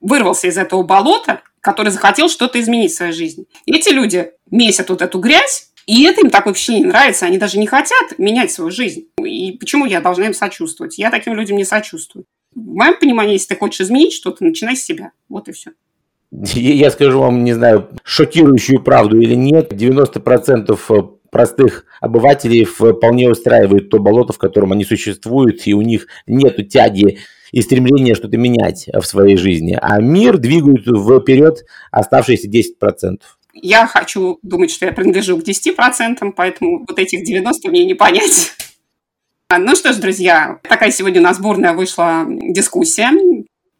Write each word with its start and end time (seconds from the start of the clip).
вырвался 0.00 0.48
из 0.48 0.56
этого 0.56 0.82
болота, 0.82 1.42
который 1.60 1.92
захотел 1.92 2.28
что-то 2.28 2.60
изменить 2.60 2.92
в 2.92 2.96
своей 2.96 3.12
жизни. 3.12 3.46
Эти 3.66 3.90
люди 3.90 4.32
месят 4.50 4.88
вот 4.88 5.02
эту 5.02 5.18
грязь, 5.20 5.70
и 5.86 6.04
это 6.04 6.22
им 6.22 6.30
такое 6.30 6.54
впечатление 6.54 6.88
нравится. 6.88 7.26
Они 7.26 7.38
даже 7.38 7.58
не 7.58 7.66
хотят 7.66 8.18
менять 8.18 8.50
свою 8.50 8.70
жизнь. 8.70 9.08
И 9.22 9.52
почему 9.52 9.84
я 9.84 10.00
должна 10.00 10.26
им 10.26 10.34
сочувствовать? 10.34 10.98
Я 10.98 11.10
таким 11.10 11.34
людям 11.34 11.56
не 11.56 11.64
сочувствую. 11.64 12.24
В 12.54 12.74
моем 12.74 12.98
понимании, 12.98 13.34
если 13.34 13.48
ты 13.48 13.56
хочешь 13.56 13.80
изменить 13.80 14.12
что-то, 14.12 14.44
начинай 14.44 14.76
с 14.76 14.84
себя. 14.84 15.12
Вот 15.28 15.48
и 15.48 15.52
все. 15.52 15.72
Я 16.30 16.90
скажу 16.90 17.20
вам, 17.20 17.44
не 17.44 17.52
знаю, 17.52 17.90
шокирующую 18.04 18.82
правду 18.82 19.20
или 19.20 19.34
нет, 19.34 19.72
90% 19.72 20.78
э, 20.88 21.02
простых 21.30 21.84
обывателей 22.00 22.64
вполне 22.64 23.28
устраивает 23.28 23.90
то 23.90 23.98
болото, 23.98 24.32
в 24.32 24.38
котором 24.38 24.72
они 24.72 24.84
существуют, 24.84 25.66
и 25.66 25.74
у 25.74 25.82
них 25.82 26.06
нет 26.26 26.68
тяги 26.70 27.18
и 27.52 27.60
стремления 27.60 28.14
что-то 28.14 28.38
менять 28.38 28.88
в 28.92 29.02
своей 29.02 29.36
жизни. 29.36 29.78
А 29.80 30.00
мир 30.00 30.38
двигают 30.38 30.82
вперед 30.82 31.66
оставшиеся 31.90 32.48
10%. 32.48 33.18
Я 33.54 33.86
хочу 33.86 34.38
думать, 34.42 34.70
что 34.70 34.86
я 34.86 34.92
принадлежу 34.92 35.38
к 35.38 35.44
10%, 35.44 36.32
поэтому 36.34 36.86
вот 36.88 36.98
этих 36.98 37.24
90 37.24 37.68
мне 37.68 37.84
не 37.84 37.94
понять. 37.94 38.52
Ну 39.58 39.74
что 39.74 39.92
ж, 39.92 39.96
друзья, 39.96 40.58
такая 40.62 40.90
сегодня 40.90 41.20
у 41.20 41.24
нас 41.24 41.38
бурная 41.38 41.72
вышла 41.72 42.24
дискуссия, 42.26 43.10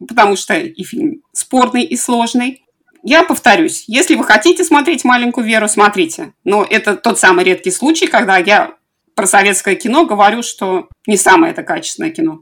потому 0.07 0.35
что 0.35 0.55
и 0.55 0.83
фильм 0.83 1.21
спорный 1.31 1.83
и 1.83 1.95
сложный. 1.95 2.63
Я 3.03 3.23
повторюсь, 3.23 3.83
если 3.87 4.15
вы 4.15 4.23
хотите 4.23 4.63
смотреть 4.63 5.03
«Маленькую 5.03 5.45
Веру», 5.45 5.67
смотрите. 5.67 6.33
Но 6.45 6.65
это 6.69 6.95
тот 6.95 7.19
самый 7.19 7.43
редкий 7.43 7.71
случай, 7.71 8.07
когда 8.07 8.37
я 8.37 8.75
про 9.13 9.27
советское 9.27 9.75
кино 9.75 10.05
говорю, 10.05 10.41
что 10.41 10.87
не 11.05 11.17
самое 11.17 11.51
это 11.51 11.63
качественное 11.63 12.11
кино. 12.11 12.39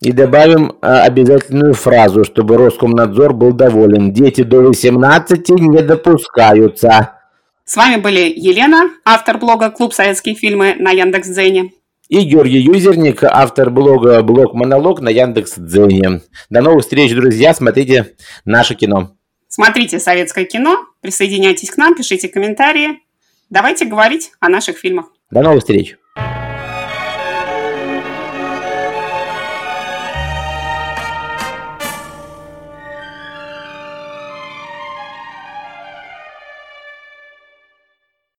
И 0.00 0.12
добавим 0.12 0.78
а, 0.80 1.02
обязательную 1.02 1.74
фразу, 1.74 2.24
чтобы 2.24 2.56
Роскомнадзор 2.56 3.34
был 3.34 3.52
доволен. 3.52 4.14
Дети 4.14 4.42
до 4.42 4.62
18 4.62 5.50
не 5.50 5.82
допускаются. 5.82 7.18
С 7.66 7.76
вами 7.76 8.00
были 8.00 8.32
Елена, 8.34 8.90
автор 9.04 9.36
блога 9.36 9.70
«Клуб 9.70 9.92
советские 9.92 10.34
фильмы» 10.34 10.74
на 10.78 10.90
Яндекс.Дзене 10.90 11.72
и 12.10 12.24
Георгий 12.24 12.58
Юзерник, 12.58 13.22
автор 13.22 13.70
блога 13.70 14.20
«Блог 14.22 14.52
Монолог» 14.52 15.00
на 15.00 15.10
Яндекс 15.10 15.54
Дзене. 15.56 16.22
До 16.50 16.60
новых 16.60 16.82
встреч, 16.82 17.14
друзья, 17.14 17.54
смотрите 17.54 18.16
наше 18.44 18.74
кино. 18.74 19.16
Смотрите 19.46 20.00
советское 20.00 20.44
кино, 20.44 20.86
присоединяйтесь 21.00 21.70
к 21.70 21.76
нам, 21.76 21.94
пишите 21.94 22.28
комментарии. 22.28 23.00
Давайте 23.48 23.84
говорить 23.84 24.32
о 24.40 24.48
наших 24.48 24.76
фильмах. 24.76 25.06
До 25.30 25.42
новых 25.42 25.60
встреч. 25.60 25.96